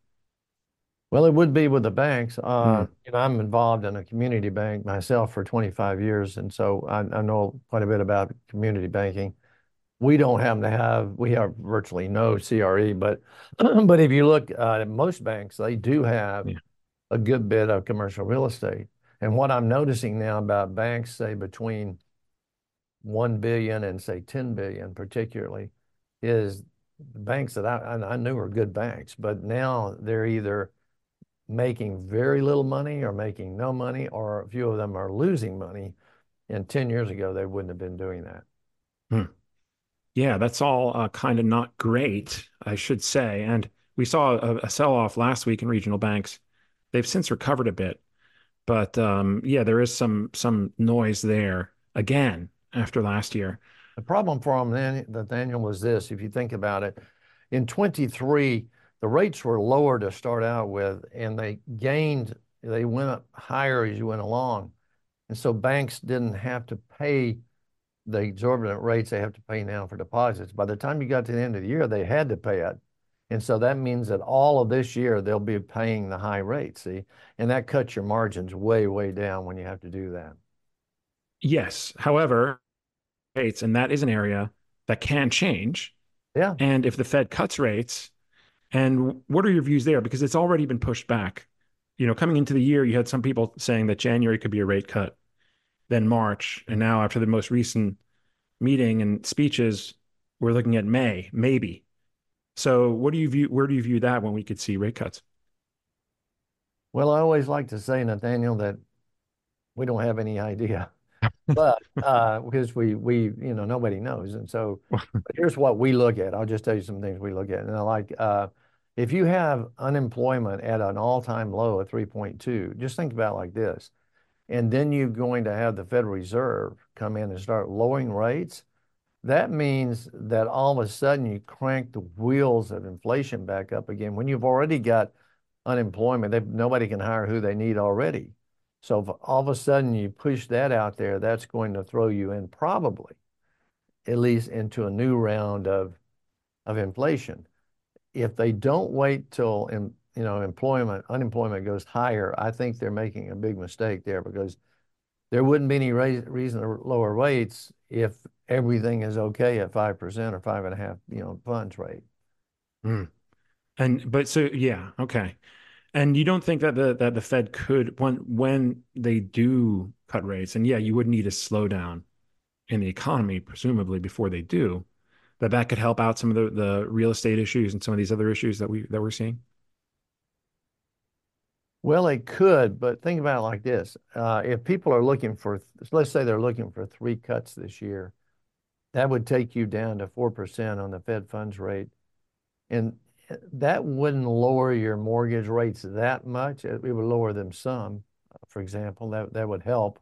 Well, 1.13 1.25
it 1.25 1.33
would 1.33 1.55
be 1.55 1.69
with 1.69 1.85
the 1.85 1.93
banks. 1.93 2.41
Uh, 2.43 2.65
mm. 2.65 2.89
You 3.07 3.13
know, 3.13 3.19
I'm 3.19 3.39
involved 3.39 3.85
in 3.85 3.95
a 3.95 4.03
community 4.03 4.49
bank 4.49 4.85
myself 4.85 5.33
for 5.33 5.45
25 5.45 6.03
years, 6.03 6.39
and 6.39 6.53
so 6.53 6.85
I, 6.89 6.99
I, 7.19 7.23
know 7.23 7.61
quite 7.71 7.85
a 7.85 7.87
bit 7.87 8.01
about 8.01 8.35
community 8.49 8.89
banking. 8.89 9.35
We 10.01 10.17
don't 10.17 10.41
happen 10.41 10.63
to 10.63 10.71
have 10.71 11.13
we 11.17 11.31
have 11.33 11.55
virtually 11.57 12.09
no 12.09 12.37
CRE, 12.37 12.95
but 12.95 13.21
but 13.59 14.01
if 14.01 14.11
you 14.11 14.27
look 14.27 14.51
uh, 14.51 14.81
at 14.81 14.89
most 14.89 15.23
banks, 15.23 15.59
they 15.59 15.77
do 15.77 16.03
have 16.03 16.49
yeah. 16.49 16.57
a 17.13 17.19
good 17.19 17.49
bit 17.49 17.71
of 17.71 17.85
commercial 17.85 18.25
real 18.25 18.45
estate. 18.45 18.89
And 19.21 19.37
what 19.37 19.53
I'm 19.53 19.69
noticing 19.69 20.19
now 20.19 20.39
about 20.39 20.75
banks, 20.75 21.15
say 21.15 21.35
between 21.35 21.99
one 23.03 23.39
billion 23.39 23.85
and 23.85 24.03
say 24.03 24.21
10 24.21 24.57
billion, 24.57 24.95
particularly, 24.95 25.71
is 26.23 26.63
banks 26.99 27.55
that 27.55 27.67
I, 27.67 27.95
I 27.95 28.17
knew 28.17 28.35
were 28.35 28.49
good 28.49 28.73
banks, 28.73 29.15
but 29.15 29.43
now 29.43 29.97
they're 30.01 30.27
either 30.27 30.71
making 31.49 32.09
very 32.09 32.41
little 32.41 32.65
money 32.65 33.03
or 33.03 33.13
making 33.13 33.57
no 33.57 33.73
money, 33.73 34.09
or 34.09 34.43
a 34.43 34.49
few 34.49 34.69
of 34.71 34.79
them 34.79 34.97
are 34.97 35.13
losing 35.13 35.59
money. 35.59 35.95
And 36.49 36.69
10 36.69 36.91
years 36.91 37.11
ago, 37.11 37.33
they 37.33 37.47
wouldn't 37.47 37.71
have 37.71 37.79
been 37.79 37.97
doing 37.97 38.25
that. 38.25 38.43
Hmm. 39.11 39.33
Yeah, 40.15 40.39
that's 40.39 40.63
all 40.63 40.97
uh, 40.97 41.09
kind 41.11 41.39
of 41.39 41.45
not 41.45 41.77
great, 41.77 42.49
I 42.63 42.75
should 42.75 43.03
say. 43.03 43.43
And 43.43 43.69
we 43.97 44.05
saw 44.05 44.37
a, 44.39 44.57
a 44.59 44.71
sell 44.71 44.95
off 44.95 45.17
last 45.17 45.47
week 45.47 45.63
in 45.63 45.69
regional 45.69 45.99
banks. 45.99 46.39
They've 46.93 47.07
since 47.07 47.31
recovered 47.31 47.69
a 47.69 47.73
bit, 47.73 48.01
but 48.67 48.97
um, 48.97 49.43
yeah, 49.45 49.65
there 49.65 49.81
is 49.81 49.95
some 49.95 50.31
some 50.33 50.73
noise 50.79 51.21
there 51.21 51.73
again 51.95 52.49
after 52.73 53.03
last 53.03 53.35
year. 53.35 53.59
The 53.97 54.03
problem 54.03 54.41
for 54.41 54.65
Nathaniel, 54.65 55.61
was 55.61 55.81
this: 55.81 56.11
if 56.11 56.21
you 56.21 56.29
think 56.29 56.53
about 56.53 56.83
it, 56.83 56.99
in 57.51 57.67
23, 57.67 58.67
the 59.01 59.09
rates 59.09 59.45
were 59.45 59.61
lower 59.61 59.99
to 59.99 60.11
start 60.13 60.45
out 60.45 60.69
with, 60.69 61.05
and 61.15 61.39
they 61.39 61.61
gained, 61.79 62.35
they 62.63 62.85
went 62.85 63.09
up 63.09 63.27
higher 63.33 63.85
as 63.85 63.99
you 63.99 64.07
went 64.07 64.21
along. 64.21 64.73
And 65.29 65.37
so 65.37 65.53
banks 65.53 65.99
didn't 66.01 66.35
have 66.35 66.67
to 66.67 66.77
pay 66.99 67.39
the 68.07 68.19
exorbitant 68.19 68.83
rates 68.83 69.11
they 69.11 69.19
have 69.19 69.33
to 69.33 69.43
pay 69.43 69.65
now 69.65 69.87
for 69.87 69.97
deposits. 69.97 70.53
By 70.53 70.67
the 70.67 70.77
time 70.77 71.03
you 71.03 71.09
got 71.09 71.25
to 71.27 71.33
the 71.33 71.41
end 71.41 71.57
of 71.57 71.63
the 71.63 71.69
year, 71.69 71.89
they 71.89 72.05
had 72.05 72.29
to 72.29 72.37
pay 72.37 72.61
it. 72.61 72.77
And 73.31 73.43
so 73.43 73.59
that 73.59 73.77
means 73.77 74.07
that 74.09 74.21
all 74.21 74.61
of 74.61 74.69
this 74.69 74.95
year 74.95 75.21
they'll 75.21 75.41
be 75.41 75.59
paying 75.59 76.09
the 76.09 76.19
high 76.19 76.39
rate, 76.39 76.79
see? 76.79 77.05
And 77.39 77.51
that 77.51 77.67
cuts 77.67 77.97
your 77.97 78.05
margins 78.05 78.55
way, 78.55 78.87
way 78.87 79.11
down 79.11 79.45
when 79.45 79.57
you 79.57 79.65
have 79.65 79.81
to 79.81 79.91
do 79.91 80.13
that. 80.13 80.35
Yes. 81.41 81.93
However, 81.99 82.61
rates, 83.37 83.63
and 83.63 83.77
that 83.77 83.93
is 83.93 84.03
an 84.03 84.09
area 84.09 84.51
that 84.87 85.01
can 85.01 85.31
change. 85.31 85.95
Yeah. 86.35 86.55
And 86.59 86.85
if 86.85 86.97
the 86.97 87.05
Fed 87.05 87.31
cuts 87.31 87.59
rates, 87.59 88.11
and 88.73 89.23
what 89.29 89.47
are 89.47 89.51
your 89.51 89.63
views 89.63 89.85
there? 89.85 90.01
Because 90.01 90.23
it's 90.23 90.35
already 90.35 90.67
been 90.67 90.79
pushed 90.79 91.07
back. 91.07 91.47
You 91.99 92.07
know, 92.07 92.15
coming 92.15 92.37
into 92.37 92.53
the 92.53 92.63
year, 92.63 92.85
you 92.85 92.97
had 92.97 93.09
some 93.09 93.23
people 93.23 93.55
saying 93.59 93.87
that 93.87 93.99
January 93.99 94.39
could 94.39 94.51
be 94.51 94.61
a 94.61 94.67
rate 94.67 94.89
cut, 94.89 95.17
then 95.89 96.09
March, 96.09 96.65
and 96.69 96.79
now 96.79 97.03
after 97.03 97.19
the 97.19 97.27
most 97.27 97.51
recent 97.51 97.97
meeting 98.61 99.03
and 99.03 99.25
speeches, 99.25 99.95
we're 100.41 100.53
looking 100.53 100.77
at 100.77 100.85
May, 100.85 101.31
maybe. 101.33 101.85
So, 102.57 102.91
what 102.91 103.13
do 103.13 103.19
you 103.19 103.29
view? 103.29 103.47
Where 103.47 103.67
do 103.67 103.75
you 103.75 103.83
view 103.83 104.01
that 104.01 104.23
when 104.23 104.33
we 104.33 104.43
could 104.43 104.59
see 104.59 104.77
rate 104.77 104.95
cuts? 104.95 105.23
Well, 106.93 107.11
I 107.11 107.21
always 107.21 107.49
like 107.49 107.69
to 107.69 107.79
say, 107.79 108.03
Nathaniel, 108.03 108.57
that 108.57 108.77
we 109.75 109.85
don't 109.85 110.03
have 110.03 110.19
any 110.19 110.39
idea 110.39 110.91
but 111.49 111.79
uh, 112.03 112.41
because 112.41 112.75
we 112.75 112.95
we 112.95 113.25
you 113.25 113.55
know 113.55 113.65
nobody 113.65 114.01
knows, 114.01 114.35
and 114.35 114.49
so 114.49 114.81
here's 115.35 115.57
what 115.57 115.79
we 115.79 115.93
look 115.93 116.19
at. 116.19 116.35
I'll 116.35 116.47
just 116.47 116.65
tell 116.65 116.75
you 116.75 116.83
some 116.83 117.01
things 117.01 117.19
we 117.19 117.33
look 117.33 117.51
at, 117.51 117.61
and 117.61 117.77
I 117.77 117.81
like 117.81 118.13
uh, 118.19 118.49
if 118.97 119.13
you 119.13 119.25
have 119.27 119.69
unemployment 119.79 120.63
at 120.63 120.81
an 120.81 120.97
all-time 120.97 121.53
low 121.53 121.81
of 121.81 121.89
3.2, 121.89 122.75
just 122.79 122.97
think 122.97 123.13
about 123.13 123.35
like 123.37 123.53
this, 123.53 123.91
and 124.49 124.71
then 124.71 124.93
you're 124.93 125.09
going 125.09 125.45
to 125.45 125.53
have 125.53 125.77
the 125.77 125.85
Federal 125.85 126.15
Reserve 126.15 126.75
come 126.95 127.17
in 127.17 127.31
and 127.31 127.41
start 127.41 127.69
lowering 127.69 128.13
rates. 128.13 128.65
That 129.25 129.51
means 129.51 130.09
that 130.13 130.47
all 130.47 130.79
of 130.79 130.87
a 130.87 130.89
sudden 130.89 131.27
you 131.27 131.41
crank 131.41 131.93
the 131.93 132.01
wheels 132.01 132.71
of 132.71 132.85
inflation 132.87 133.45
back 133.45 133.73
up 133.73 133.89
again 133.89 134.15
when 134.15 134.29
you've 134.29 134.45
already 134.45 134.79
got 134.79 135.13
unemployment. 135.67 136.47
nobody 136.49 136.87
can 136.89 137.01
hire 137.01 137.27
who 137.27 137.41
they 137.41 137.55
need 137.55 137.77
already. 137.77 138.31
So 138.83 139.01
if 139.01 139.09
all 139.23 139.41
of 139.41 139.49
a 139.49 139.55
sudden 139.55 139.95
you 139.95 140.11
push 140.11 140.47
that 140.49 140.73
out 140.73 140.97
there, 140.97 141.19
that's 141.19 141.47
going 141.47 141.75
to 141.75 141.83
throw 141.85 142.09
you 142.09 142.33
in 142.33 142.49
probably 142.49 143.15
at 144.07 144.19
least 144.19 144.49
into 144.49 144.87
a 144.87 144.91
new 144.91 145.17
round 145.17 145.67
of 145.67 145.99
of 146.67 146.79
inflation. 146.79 147.47
If 148.15 148.37
they 148.37 148.53
don't 148.53 148.91
wait 148.93 149.31
till 149.31 149.69
you 149.73 150.23
know 150.23 150.43
employment 150.43 151.05
unemployment 151.09 151.65
goes 151.65 151.85
higher, 151.85 152.35
I 152.39 152.51
think 152.51 152.79
they're 152.79 152.91
making 152.91 153.31
a 153.31 153.37
big 153.37 153.59
mistake 153.59 154.05
there 154.05 154.23
because 154.23 154.57
there 155.31 155.45
wouldn't 155.45 155.69
be 155.69 155.77
any 155.77 155.93
reason 155.93 156.61
to 156.61 156.69
lower 156.69 157.15
rates 157.15 157.73
if 157.91 158.17
everything 158.49 159.03
is 159.03 159.19
okay 159.19 159.59
at 159.61 159.73
five 159.73 159.99
percent 159.99 160.35
or 160.35 160.41
five 160.41 160.65
and 160.65 160.75
a 160.75 160.77
half, 160.77 160.99
you 161.09 161.21
know, 161.21 161.41
funds 161.45 161.79
rate. 161.79 162.05
Mm. 162.85 163.09
And 163.79 164.11
but 164.11 164.29
so 164.29 164.49
yeah, 164.53 164.91
okay. 164.99 165.37
And 165.97 166.15
you 166.15 166.25
don't 166.25 166.45
think 166.45 166.61
that 166.61 166.75
the 166.75 166.95
that 166.97 167.15
the 167.15 167.23
Fed 167.23 167.53
could 167.55 167.99
when 167.99 168.17
when 168.17 168.83
they 168.95 169.19
do 169.19 169.95
cut 170.09 170.25
rates, 170.27 170.55
and 170.55 170.67
yeah, 170.67 170.77
you 170.77 170.95
would 170.95 171.07
need 171.09 171.27
a 171.27 171.31
slowdown 171.31 172.03
in 172.69 172.81
the 172.81 172.89
economy, 172.89 173.41
presumably 173.41 173.99
before 173.99 174.31
they 174.31 174.43
do, 174.43 174.85
that 175.41 175.53
that 175.53 175.71
could 175.71 175.79
help 175.79 175.99
out 175.99 176.19
some 176.19 176.31
of 176.31 176.37
the 176.37 176.51
the 176.51 176.87
real 176.89 177.11
estate 177.11 177.39
issues 177.39 177.73
and 177.73 177.83
some 177.83 177.95
of 177.95 177.99
these 177.99 178.13
other 178.13 178.31
issues 178.31 178.59
that 178.59 178.69
we 178.69 178.83
that 178.91 179.01
we're 179.01 179.11
seeing. 179.11 179.41
Well, 181.83 182.09
it 182.09 182.27
could, 182.27 182.81
but 182.81 183.01
think 183.01 183.21
about 183.21 183.39
it 183.39 183.43
like 183.43 183.63
this. 183.63 183.97
Uh, 184.15 184.43
if 184.45 184.65
people 184.65 184.93
are 184.93 185.05
looking 185.05 185.37
for, 185.37 185.61
let's 185.93 186.11
say 186.11 186.25
they're 186.25 186.41
looking 186.41 186.71
for 186.73 186.85
three 186.85 187.17
cuts 187.17 187.55
this 187.55 187.81
year, 187.81 188.13
that 188.93 189.09
would 189.09 189.27
take 189.27 189.55
you 189.55 189.67
down 189.67 189.99
to 189.99 190.09
4% 190.09 190.79
on 190.83 190.91
the 190.91 191.01
Fed 191.01 191.29
funds 191.31 191.59
rate. 191.59 191.89
And 192.71 192.99
that 193.53 193.85
wouldn't 193.85 194.27
lower 194.27 194.73
your 194.73 194.97
mortgage 194.97 195.49
rates 195.49 195.83
that 195.83 196.27
much. 196.27 196.65
It 196.65 196.83
would 196.83 197.05
lower 197.05 197.33
them 197.33 197.53
some, 197.53 198.05
for 198.49 198.61
example, 198.61 199.11
that, 199.11 199.33
that 199.33 199.49
would 199.49 199.63
help. 199.63 199.99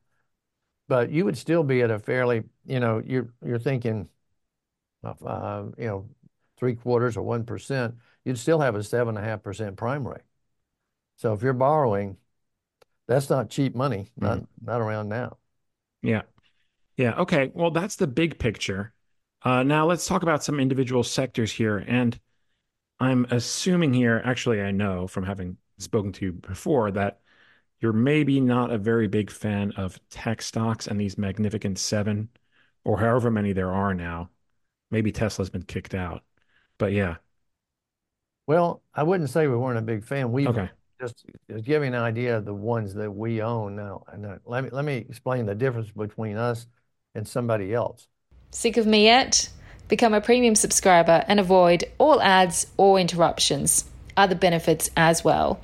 But 0.88 1.10
you 1.10 1.24
would 1.24 1.38
still 1.38 1.64
be 1.64 1.82
at 1.82 1.90
a 1.90 1.98
fairly, 1.98 2.44
you 2.66 2.80
know, 2.80 3.02
you're, 3.04 3.28
you're 3.42 3.58
thinking, 3.58 4.08
uh, 5.02 5.64
you 5.78 5.86
know, 5.86 6.08
three 6.58 6.74
quarters 6.74 7.16
or 7.16 7.22
1%, 7.22 7.94
you'd 8.24 8.38
still 8.38 8.60
have 8.60 8.74
a 8.74 8.80
7.5% 8.80 9.76
prime 9.76 10.06
rate. 10.06 10.22
So 11.16 11.32
if 11.32 11.42
you're 11.42 11.52
borrowing, 11.52 12.16
that's 13.06 13.30
not 13.30 13.50
cheap 13.50 13.74
money, 13.74 14.08
not 14.16 14.38
mm-hmm. 14.38 14.66
not 14.66 14.80
around 14.80 15.08
now. 15.08 15.36
Yeah. 16.02 16.22
Yeah. 16.96 17.14
Okay. 17.18 17.50
Well, 17.54 17.70
that's 17.70 17.96
the 17.96 18.06
big 18.06 18.38
picture. 18.38 18.92
Uh, 19.42 19.62
now 19.62 19.86
let's 19.86 20.06
talk 20.06 20.22
about 20.22 20.42
some 20.42 20.58
individual 20.58 21.02
sectors 21.02 21.52
here. 21.52 21.84
And 21.86 22.18
I'm 23.00 23.26
assuming 23.30 23.92
here, 23.92 24.22
actually, 24.24 24.62
I 24.62 24.70
know 24.70 25.06
from 25.06 25.24
having 25.24 25.56
spoken 25.78 26.12
to 26.12 26.26
you 26.26 26.32
before 26.32 26.90
that 26.92 27.20
you're 27.80 27.92
maybe 27.92 28.40
not 28.40 28.70
a 28.70 28.78
very 28.78 29.08
big 29.08 29.30
fan 29.30 29.72
of 29.72 30.00
tech 30.08 30.40
stocks 30.40 30.86
and 30.86 30.98
these 30.98 31.18
magnificent 31.18 31.78
seven 31.78 32.28
or 32.84 32.98
however 32.98 33.30
many 33.30 33.52
there 33.52 33.72
are 33.72 33.94
now. 33.94 34.30
Maybe 34.90 35.12
Tesla's 35.12 35.50
been 35.50 35.64
kicked 35.64 35.94
out. 35.94 36.22
But 36.78 36.92
yeah. 36.92 37.16
Well, 38.46 38.82
I 38.94 39.02
wouldn't 39.02 39.30
say 39.30 39.48
we 39.48 39.56
weren't 39.56 39.78
a 39.78 39.82
big 39.82 40.04
fan. 40.04 40.30
We 40.32 40.46
okay 40.46 40.70
just 41.00 41.26
just 41.50 41.64
give 41.64 41.82
you 41.82 41.88
an 41.88 41.94
idea 41.94 42.36
of 42.36 42.44
the 42.44 42.54
ones 42.54 42.94
that 42.94 43.10
we 43.10 43.42
own 43.42 43.76
now. 43.76 44.04
And 44.12 44.24
uh, 44.26 44.36
let 44.44 44.64
me 44.64 44.70
let 44.72 44.84
me 44.84 44.96
explain 44.96 45.46
the 45.46 45.54
difference 45.54 45.90
between 45.90 46.36
us 46.36 46.66
and 47.14 47.26
somebody 47.26 47.74
else. 47.74 48.08
Sick 48.50 48.76
of 48.76 48.86
me 48.86 49.04
yet? 49.04 49.48
Become 49.94 50.14
a 50.14 50.20
premium 50.20 50.56
subscriber 50.56 51.24
and 51.28 51.38
avoid 51.38 51.84
all 51.98 52.20
ads 52.20 52.66
or 52.76 52.98
interruptions. 52.98 53.84
Other 54.16 54.34
benefits 54.34 54.90
as 54.96 55.22
well. 55.22 55.60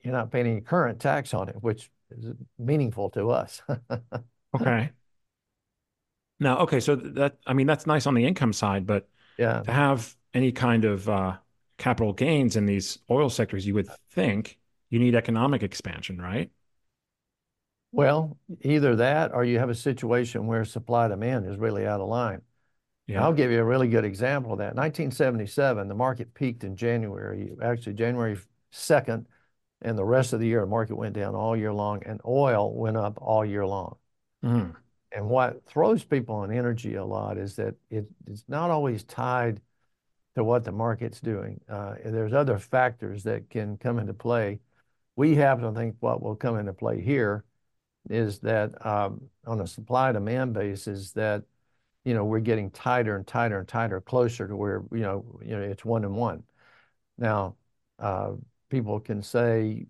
you're 0.02 0.14
not 0.14 0.32
paying 0.32 0.48
any 0.48 0.62
current 0.62 1.00
tax 1.00 1.34
on 1.34 1.50
it, 1.50 1.56
which 1.62 1.92
is 2.12 2.34
meaningful 2.58 3.10
to 3.12 3.30
us. 3.30 3.62
okay. 4.56 4.92
Now, 6.40 6.60
okay, 6.60 6.80
so 6.80 6.96
that 6.96 7.38
I 7.46 7.54
mean 7.54 7.68
that's 7.68 7.86
nice 7.86 8.08
on 8.08 8.14
the 8.14 8.26
income 8.26 8.54
side, 8.54 8.88
but 8.88 9.10
yeah, 9.40 9.62
to 9.64 9.72
have 9.72 10.16
any 10.34 10.52
kind 10.52 10.86
of 10.86 11.08
uh, 11.08 11.38
capital 11.78 12.14
gains 12.14 12.56
in 12.56 12.66
these 12.66 13.00
oil 13.10 13.30
sectors, 13.30 13.66
you 13.66 13.74
would 13.74 13.88
think 14.12 14.60
you 14.90 15.00
need 15.00 15.16
economic 15.16 15.64
expansion, 15.64 16.20
right? 16.22 16.52
Well, 17.92 18.38
either 18.62 18.98
that 18.98 19.34
or 19.34 19.44
you 19.44 19.58
have 19.58 19.70
a 19.70 19.76
situation 19.76 20.46
where 20.46 20.66
supply 20.66 21.08
demand 21.08 21.48
is 21.48 21.58
really 21.58 21.88
out 21.88 22.02
of 22.02 22.10
line. 22.10 22.42
Yeah. 23.08 23.24
I'll 23.24 23.34
give 23.34 23.50
you 23.50 23.60
a 23.60 23.64
really 23.64 23.88
good 23.88 24.06
example 24.06 24.52
of 24.52 24.60
that. 24.60 24.76
1977, 24.76 25.88
the 25.88 25.96
market 25.96 26.34
peaked 26.36 26.64
in 26.64 26.76
January, 26.76 27.56
actually 27.64 27.94
January 27.94 28.38
2nd, 28.72 29.26
and 29.82 29.98
the 29.98 30.06
rest 30.06 30.34
of 30.34 30.40
the 30.40 30.46
year, 30.46 30.62
the 30.62 30.68
market 30.68 30.96
went 30.96 31.16
down 31.16 31.34
all 31.34 31.56
year 31.56 31.74
long, 31.74 32.04
and 32.06 32.22
oil 32.28 32.76
went 32.76 32.98
up 32.98 33.18
all 33.20 33.44
year 33.44 33.66
long. 33.66 33.96
Mm. 34.44 34.76
And 35.12 35.28
what 35.28 35.66
throws 35.66 36.04
people 36.04 36.36
on 36.36 36.52
energy 36.52 36.96
a 36.96 37.06
lot 37.06 37.38
is 37.38 37.56
that 37.56 37.76
it, 37.90 38.06
it's 38.28 38.44
not 38.48 38.70
always 38.70 39.04
tied 39.04 39.62
to 40.36 40.44
what 40.44 40.64
the 40.64 40.72
market's 40.72 41.20
doing. 41.20 41.60
Uh, 41.68 41.96
there's 42.06 42.34
other 42.34 42.60
factors 42.60 43.24
that 43.24 43.50
can 43.50 43.78
come 43.78 44.00
into 44.00 44.14
play. 44.14 44.60
We 45.16 45.36
happen 45.36 45.64
to 45.64 45.78
think 45.78 45.96
what 46.00 46.22
will 46.22 46.36
come 46.36 46.58
into 46.58 46.74
play 46.74 47.02
here 47.02 47.44
is 48.10 48.40
that 48.40 48.86
um, 48.86 49.22
on 49.46 49.62
a 49.62 49.68
supply-demand 49.68 50.54
basis, 50.54 51.12
that 51.12 51.44
you 52.06 52.14
know 52.14 52.24
we're 52.24 52.40
getting 52.40 52.72
tighter 52.72 53.16
and 53.16 53.28
tighter 53.28 53.60
and 53.60 53.68
tighter, 53.68 54.00
closer 54.00 54.48
to 54.48 54.56
where 54.56 54.84
you 54.92 55.02
know 55.02 55.26
you 55.44 55.52
know 55.52 55.62
it's 55.62 55.84
one 55.84 56.06
and 56.06 56.16
one. 56.16 56.44
Now, 57.18 57.56
uh, 57.98 58.32
people 58.70 59.00
can 59.00 59.22
say 59.22 59.88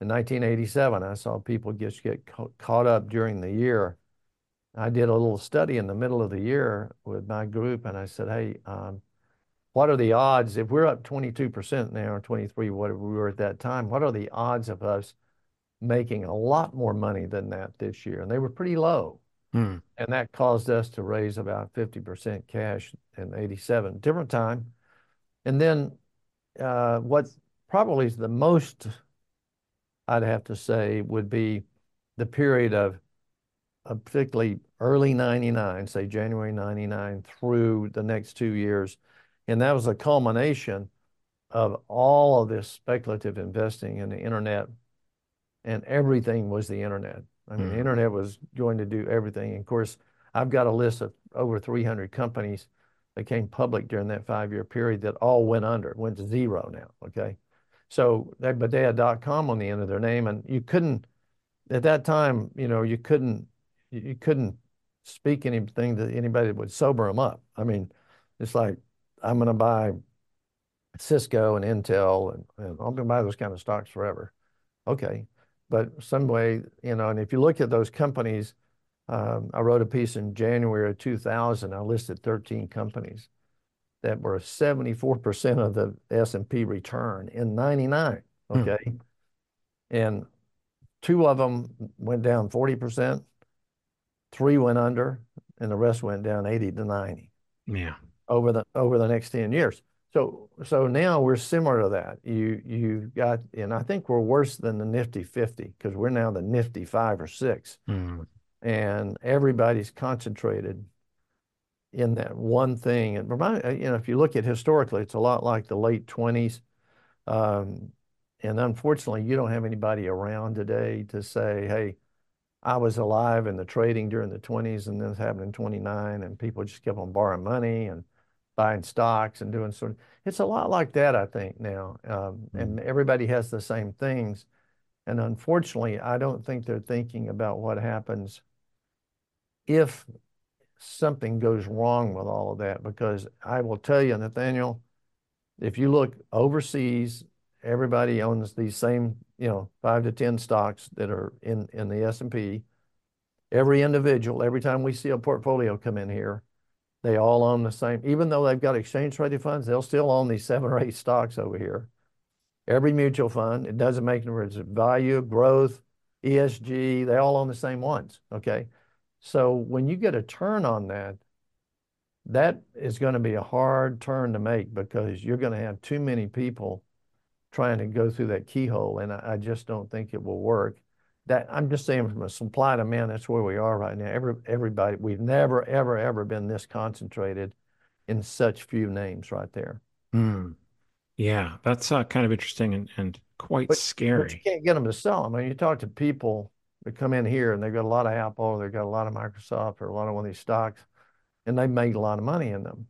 in 0.00 0.08
1987, 0.08 1.02
I 1.02 1.14
saw 1.14 1.38
people 1.38 1.72
just 1.72 2.02
get 2.02 2.24
ca- 2.26 2.48
caught 2.58 2.86
up 2.86 3.08
during 3.08 3.40
the 3.40 3.50
year. 3.50 3.96
I 4.76 4.90
did 4.90 5.08
a 5.08 5.12
little 5.12 5.38
study 5.38 5.78
in 5.78 5.86
the 5.86 5.94
middle 5.94 6.22
of 6.22 6.30
the 6.30 6.40
year 6.40 6.94
with 7.04 7.28
my 7.28 7.46
group, 7.46 7.84
and 7.86 7.96
I 7.96 8.06
said, 8.06 8.28
"Hey, 8.28 8.60
um, 8.66 9.02
what 9.74 9.90
are 9.90 9.96
the 9.96 10.12
odds 10.12 10.56
if 10.56 10.68
we're 10.68 10.86
up 10.86 11.02
22% 11.02 11.92
now 11.92 12.14
or 12.14 12.20
23, 12.20 12.70
whatever 12.70 12.98
we 12.98 13.14
were 13.14 13.28
at 13.28 13.36
that 13.38 13.60
time? 13.60 13.90
What 13.90 14.02
are 14.02 14.12
the 14.12 14.30
odds 14.30 14.68
of 14.68 14.82
us 14.82 15.14
making 15.80 16.24
a 16.24 16.34
lot 16.34 16.74
more 16.74 16.94
money 16.94 17.26
than 17.26 17.50
that 17.50 17.76
this 17.78 18.06
year?" 18.06 18.22
And 18.22 18.30
they 18.30 18.38
were 18.38 18.48
pretty 18.48 18.76
low. 18.76 19.20
Hmm. 19.52 19.78
And 19.98 20.12
that 20.12 20.32
caused 20.32 20.70
us 20.70 20.88
to 20.90 21.02
raise 21.02 21.38
about 21.38 21.72
50% 21.74 22.46
cash 22.46 22.94
in 23.16 23.34
87, 23.34 23.98
different 23.98 24.30
time. 24.30 24.72
And 25.44 25.60
then 25.60 25.98
uh, 26.58 26.98
what 27.00 27.28
probably 27.68 28.06
is 28.06 28.16
the 28.16 28.28
most, 28.28 28.86
I'd 30.08 30.22
have 30.22 30.44
to 30.44 30.56
say, 30.56 31.02
would 31.02 31.28
be 31.28 31.64
the 32.16 32.26
period 32.26 32.74
of, 32.74 32.98
of 33.86 34.04
particularly 34.04 34.60
early 34.80 35.14
99, 35.14 35.86
say 35.86 36.06
January 36.06 36.52
99 36.52 37.24
through 37.38 37.90
the 37.92 38.02
next 38.02 38.34
two 38.34 38.52
years. 38.52 38.96
And 39.46 39.60
that 39.60 39.72
was 39.72 39.86
a 39.86 39.94
culmination 39.94 40.88
of 41.50 41.80
all 41.88 42.42
of 42.42 42.48
this 42.48 42.68
speculative 42.68 43.38
investing 43.38 43.98
in 43.98 44.08
the 44.08 44.18
internet, 44.18 44.66
and 45.64 45.84
everything 45.84 46.50
was 46.50 46.66
the 46.66 46.82
internet. 46.82 47.22
I 47.48 47.56
mean, 47.56 47.68
mm. 47.68 47.70
the 47.72 47.78
internet 47.78 48.10
was 48.10 48.38
going 48.56 48.78
to 48.78 48.86
do 48.86 49.06
everything. 49.08 49.52
And 49.52 49.60
of 49.60 49.66
course, 49.66 49.96
I've 50.32 50.50
got 50.50 50.66
a 50.66 50.72
list 50.72 51.00
of 51.00 51.12
over 51.34 51.60
300 51.60 52.10
companies 52.10 52.66
that 53.14 53.24
came 53.24 53.46
public 53.46 53.86
during 53.86 54.08
that 54.08 54.26
five-year 54.26 54.64
period 54.64 55.02
that 55.02 55.14
all 55.16 55.46
went 55.46 55.64
under, 55.64 55.94
went 55.96 56.16
to 56.16 56.26
zero 56.26 56.70
now. 56.72 56.90
Okay, 57.06 57.36
so 57.88 58.34
they, 58.40 58.52
but 58.52 58.70
they 58.70 58.82
had 58.82 58.96
.com 59.20 59.50
on 59.50 59.58
the 59.58 59.68
end 59.68 59.82
of 59.82 59.88
their 59.88 60.00
name, 60.00 60.26
and 60.26 60.42
you 60.48 60.60
couldn't 60.60 61.06
at 61.70 61.82
that 61.84 62.04
time, 62.04 62.50
you 62.56 62.68
know, 62.68 62.82
you 62.82 62.98
couldn't 62.98 63.46
you 63.90 64.16
couldn't 64.16 64.56
speak 65.04 65.46
anything 65.46 65.96
to 65.96 66.10
anybody 66.12 66.48
that 66.48 66.56
would 66.56 66.72
sober 66.72 67.06
them 67.06 67.18
up. 67.18 67.42
I 67.56 67.64
mean, 67.64 67.92
it's 68.40 68.54
like 68.54 68.78
I'm 69.24 69.38
going 69.38 69.48
to 69.48 69.54
buy 69.54 69.92
Cisco 70.98 71.56
and 71.56 71.64
Intel, 71.64 72.34
and, 72.34 72.44
and 72.58 72.70
I'm 72.72 72.94
going 72.94 72.96
to 72.96 73.04
buy 73.04 73.22
those 73.22 73.36
kind 73.36 73.52
of 73.52 73.60
stocks 73.60 73.90
forever. 73.90 74.32
Okay, 74.86 75.26
but 75.70 76.02
some 76.02 76.28
way, 76.28 76.62
you 76.82 76.94
know, 76.94 77.08
and 77.08 77.18
if 77.18 77.32
you 77.32 77.40
look 77.40 77.60
at 77.60 77.70
those 77.70 77.90
companies, 77.90 78.54
um, 79.08 79.50
I 79.52 79.60
wrote 79.60 79.82
a 79.82 79.86
piece 79.86 80.16
in 80.16 80.34
January 80.34 80.90
of 80.90 80.98
2000. 80.98 81.74
I 81.74 81.80
listed 81.80 82.22
13 82.22 82.68
companies 82.68 83.28
that 84.02 84.20
were 84.20 84.38
74% 84.38 85.58
of 85.58 85.74
the 85.74 85.96
S&P 86.10 86.64
return 86.64 87.28
in 87.32 87.54
99. 87.54 88.22
Hmm. 88.50 88.58
Okay. 88.58 88.76
Hmm. 88.84 88.96
And 89.90 90.26
two 91.02 91.26
of 91.26 91.38
them 91.38 91.74
went 91.98 92.22
down 92.22 92.48
40%, 92.48 93.22
three 94.32 94.58
went 94.58 94.78
under, 94.78 95.20
and 95.58 95.70
the 95.70 95.76
rest 95.76 96.02
went 96.02 96.22
down 96.22 96.46
80 96.46 96.72
to 96.72 96.84
90. 96.84 97.30
Yeah. 97.66 97.94
Over 98.28 98.52
the 98.52 98.64
over 98.74 98.98
the 98.98 99.08
next 99.08 99.30
10 99.30 99.52
years. 99.52 99.82
So 100.14 100.48
so 100.62 100.86
now 100.86 101.20
we're 101.20 101.34
similar 101.34 101.82
to 101.82 101.88
that. 101.90 102.18
You 102.22 102.62
you 102.64 103.12
got 103.16 103.40
and 103.52 103.74
I 103.74 103.82
think 103.82 104.08
we're 104.08 104.20
worse 104.20 104.56
than 104.56 104.78
the 104.78 104.84
Nifty 104.84 105.24
50 105.24 105.74
because 105.76 105.96
we're 105.96 106.08
now 106.08 106.30
the 106.30 106.40
Nifty 106.40 106.84
five 106.84 107.20
or 107.20 107.26
six, 107.26 107.78
mm. 107.88 108.24
and 108.62 109.16
everybody's 109.22 109.90
concentrated 109.90 110.84
in 111.92 112.14
that 112.14 112.36
one 112.36 112.76
thing. 112.76 113.16
And 113.16 113.28
remind 113.28 113.64
you 113.64 113.88
know 113.88 113.96
if 113.96 114.06
you 114.06 114.16
look 114.16 114.36
at 114.36 114.44
historically, 114.44 115.02
it's 115.02 115.14
a 115.14 115.18
lot 115.18 115.42
like 115.42 115.66
the 115.66 115.76
late 115.76 116.06
20s. 116.06 116.60
Um, 117.26 117.90
and 118.40 118.60
unfortunately, 118.60 119.24
you 119.24 119.34
don't 119.34 119.50
have 119.50 119.64
anybody 119.64 120.06
around 120.06 120.54
today 120.54 121.04
to 121.08 121.24
say, 121.24 121.66
"Hey, 121.66 121.96
I 122.62 122.76
was 122.76 122.98
alive 122.98 123.48
in 123.48 123.56
the 123.56 123.64
trading 123.64 124.10
during 124.10 124.30
the 124.30 124.38
20s, 124.38 124.86
and 124.86 125.00
this 125.00 125.18
happened 125.18 125.42
in 125.42 125.52
29, 125.52 126.22
and 126.22 126.38
people 126.38 126.62
just 126.64 126.84
kept 126.84 126.98
on 126.98 127.10
borrowing 127.12 127.42
money 127.42 127.86
and." 127.88 128.04
Buying 128.56 128.82
stocks 128.82 129.40
and 129.40 129.52
doing 129.52 129.72
sort 129.72 129.92
of 129.92 129.96
it's 130.24 130.38
a 130.38 130.44
lot 130.44 130.70
like 130.70 130.92
that 130.92 131.16
i 131.16 131.26
think 131.26 131.60
now 131.60 131.96
um, 132.06 132.38
and 132.54 132.78
mm-hmm. 132.78 132.88
everybody 132.88 133.26
has 133.26 133.50
the 133.50 133.60
same 133.60 133.92
things 133.92 134.46
and 135.06 135.20
unfortunately 135.20 135.98
i 136.00 136.18
don't 136.18 136.44
think 136.44 136.64
they're 136.64 136.78
thinking 136.78 137.28
about 137.28 137.58
what 137.58 137.78
happens 137.78 138.40
if 139.66 140.04
something 140.78 141.38
goes 141.38 141.66
wrong 141.66 142.14
with 142.14 142.26
all 142.26 142.52
of 142.52 142.58
that 142.58 142.82
because 142.82 143.26
i 143.44 143.60
will 143.60 143.76
tell 143.76 144.02
you 144.02 144.16
nathaniel 144.16 144.80
if 145.60 145.78
you 145.78 145.90
look 145.90 146.14
overseas 146.32 147.24
everybody 147.62 148.22
owns 148.22 148.54
these 148.54 148.76
same 148.76 149.16
you 149.38 149.48
know 149.48 149.68
five 149.82 150.04
to 150.04 150.12
ten 150.12 150.38
stocks 150.38 150.88
that 150.94 151.10
are 151.10 151.32
in 151.42 151.68
in 151.72 151.88
the 151.88 152.04
s&p 152.04 152.62
every 153.50 153.82
individual 153.82 154.42
every 154.42 154.60
time 154.60 154.82
we 154.82 154.92
see 154.92 155.08
a 155.08 155.18
portfolio 155.18 155.76
come 155.76 155.98
in 155.98 156.08
here 156.08 156.42
they 157.04 157.18
all 157.18 157.44
own 157.44 157.62
the 157.62 157.70
same, 157.70 158.00
even 158.02 158.30
though 158.30 158.46
they've 158.46 158.60
got 158.60 158.76
exchange 158.76 159.14
traded 159.14 159.42
funds, 159.42 159.66
they'll 159.66 159.82
still 159.82 160.10
own 160.10 160.26
these 160.26 160.46
seven 160.46 160.70
or 160.70 160.80
eight 160.80 160.94
stocks 160.94 161.36
over 161.36 161.58
here. 161.58 161.90
Every 162.66 162.94
mutual 162.94 163.28
fund, 163.28 163.66
it 163.66 163.76
doesn't 163.76 164.06
make 164.06 164.22
any 164.22 164.32
difference. 164.32 164.56
Value, 164.56 165.20
growth, 165.20 165.82
ESG, 166.24 167.04
they 167.04 167.16
all 167.18 167.36
own 167.36 167.46
the 167.46 167.54
same 167.54 167.82
ones. 167.82 168.20
Okay. 168.32 168.68
So 169.20 169.52
when 169.52 169.86
you 169.86 169.96
get 169.96 170.14
a 170.14 170.22
turn 170.22 170.64
on 170.64 170.88
that, 170.88 171.16
that 172.24 172.62
is 172.74 172.98
going 172.98 173.12
to 173.12 173.20
be 173.20 173.34
a 173.34 173.42
hard 173.42 174.00
turn 174.00 174.32
to 174.32 174.38
make 174.38 174.72
because 174.72 175.22
you're 175.22 175.36
going 175.36 175.52
to 175.52 175.58
have 175.58 175.82
too 175.82 176.00
many 176.00 176.26
people 176.26 176.82
trying 177.52 177.76
to 177.78 177.86
go 177.86 178.08
through 178.08 178.28
that 178.28 178.46
keyhole. 178.46 179.00
And 179.00 179.12
I, 179.12 179.32
I 179.32 179.36
just 179.36 179.66
don't 179.66 179.90
think 179.90 180.14
it 180.14 180.22
will 180.22 180.40
work 180.40 180.78
that 181.26 181.46
I'm 181.50 181.70
just 181.70 181.86
saying 181.86 182.08
from 182.08 182.22
a 182.22 182.28
supply 182.28 182.76
to 182.76 182.82
demand, 182.82 183.10
that's 183.10 183.28
where 183.28 183.42
we 183.42 183.56
are 183.56 183.78
right 183.78 183.96
now. 183.96 184.06
Every 184.06 184.34
everybody, 184.46 184.96
we've 184.98 185.20
never 185.20 185.66
ever 185.66 185.98
ever 185.98 186.24
been 186.24 186.48
this 186.48 186.66
concentrated 186.66 187.54
in 188.08 188.22
such 188.22 188.64
few 188.64 188.90
names 188.90 189.32
right 189.32 189.52
there. 189.52 189.80
Mm. 190.14 190.54
Yeah, 191.16 191.56
that's 191.62 191.92
uh, 191.92 192.04
kind 192.04 192.26
of 192.26 192.32
interesting 192.32 192.74
and, 192.74 192.90
and 192.96 193.20
quite 193.38 193.68
but, 193.68 193.78
scary. 193.78 194.22
But 194.22 194.32
you 194.32 194.40
can't 194.44 194.64
get 194.64 194.74
them 194.74 194.84
to 194.84 194.92
sell. 194.92 195.22
them. 195.22 195.34
I 195.34 195.40
mean, 195.40 195.48
you 195.48 195.54
talk 195.54 195.78
to 195.80 195.86
people 195.86 196.50
that 196.84 196.96
come 196.96 197.14
in 197.14 197.24
here 197.24 197.52
and 197.52 197.62
they've 197.62 197.72
got 197.72 197.84
a 197.84 197.88
lot 197.88 198.06
of 198.06 198.12
Apple, 198.12 198.58
they've 198.58 198.72
got 198.72 198.84
a 198.84 198.88
lot 198.88 199.06
of 199.06 199.14
Microsoft 199.14 199.80
or 199.80 199.86
a 199.86 199.92
lot 199.92 200.08
of 200.08 200.14
one 200.14 200.26
of 200.26 200.30
these 200.30 200.40
stocks, 200.40 200.82
and 201.46 201.58
they've 201.58 201.70
made 201.70 201.94
a 201.94 202.00
lot 202.00 202.18
of 202.18 202.24
money 202.24 202.50
in 202.50 202.64
them. 202.64 202.88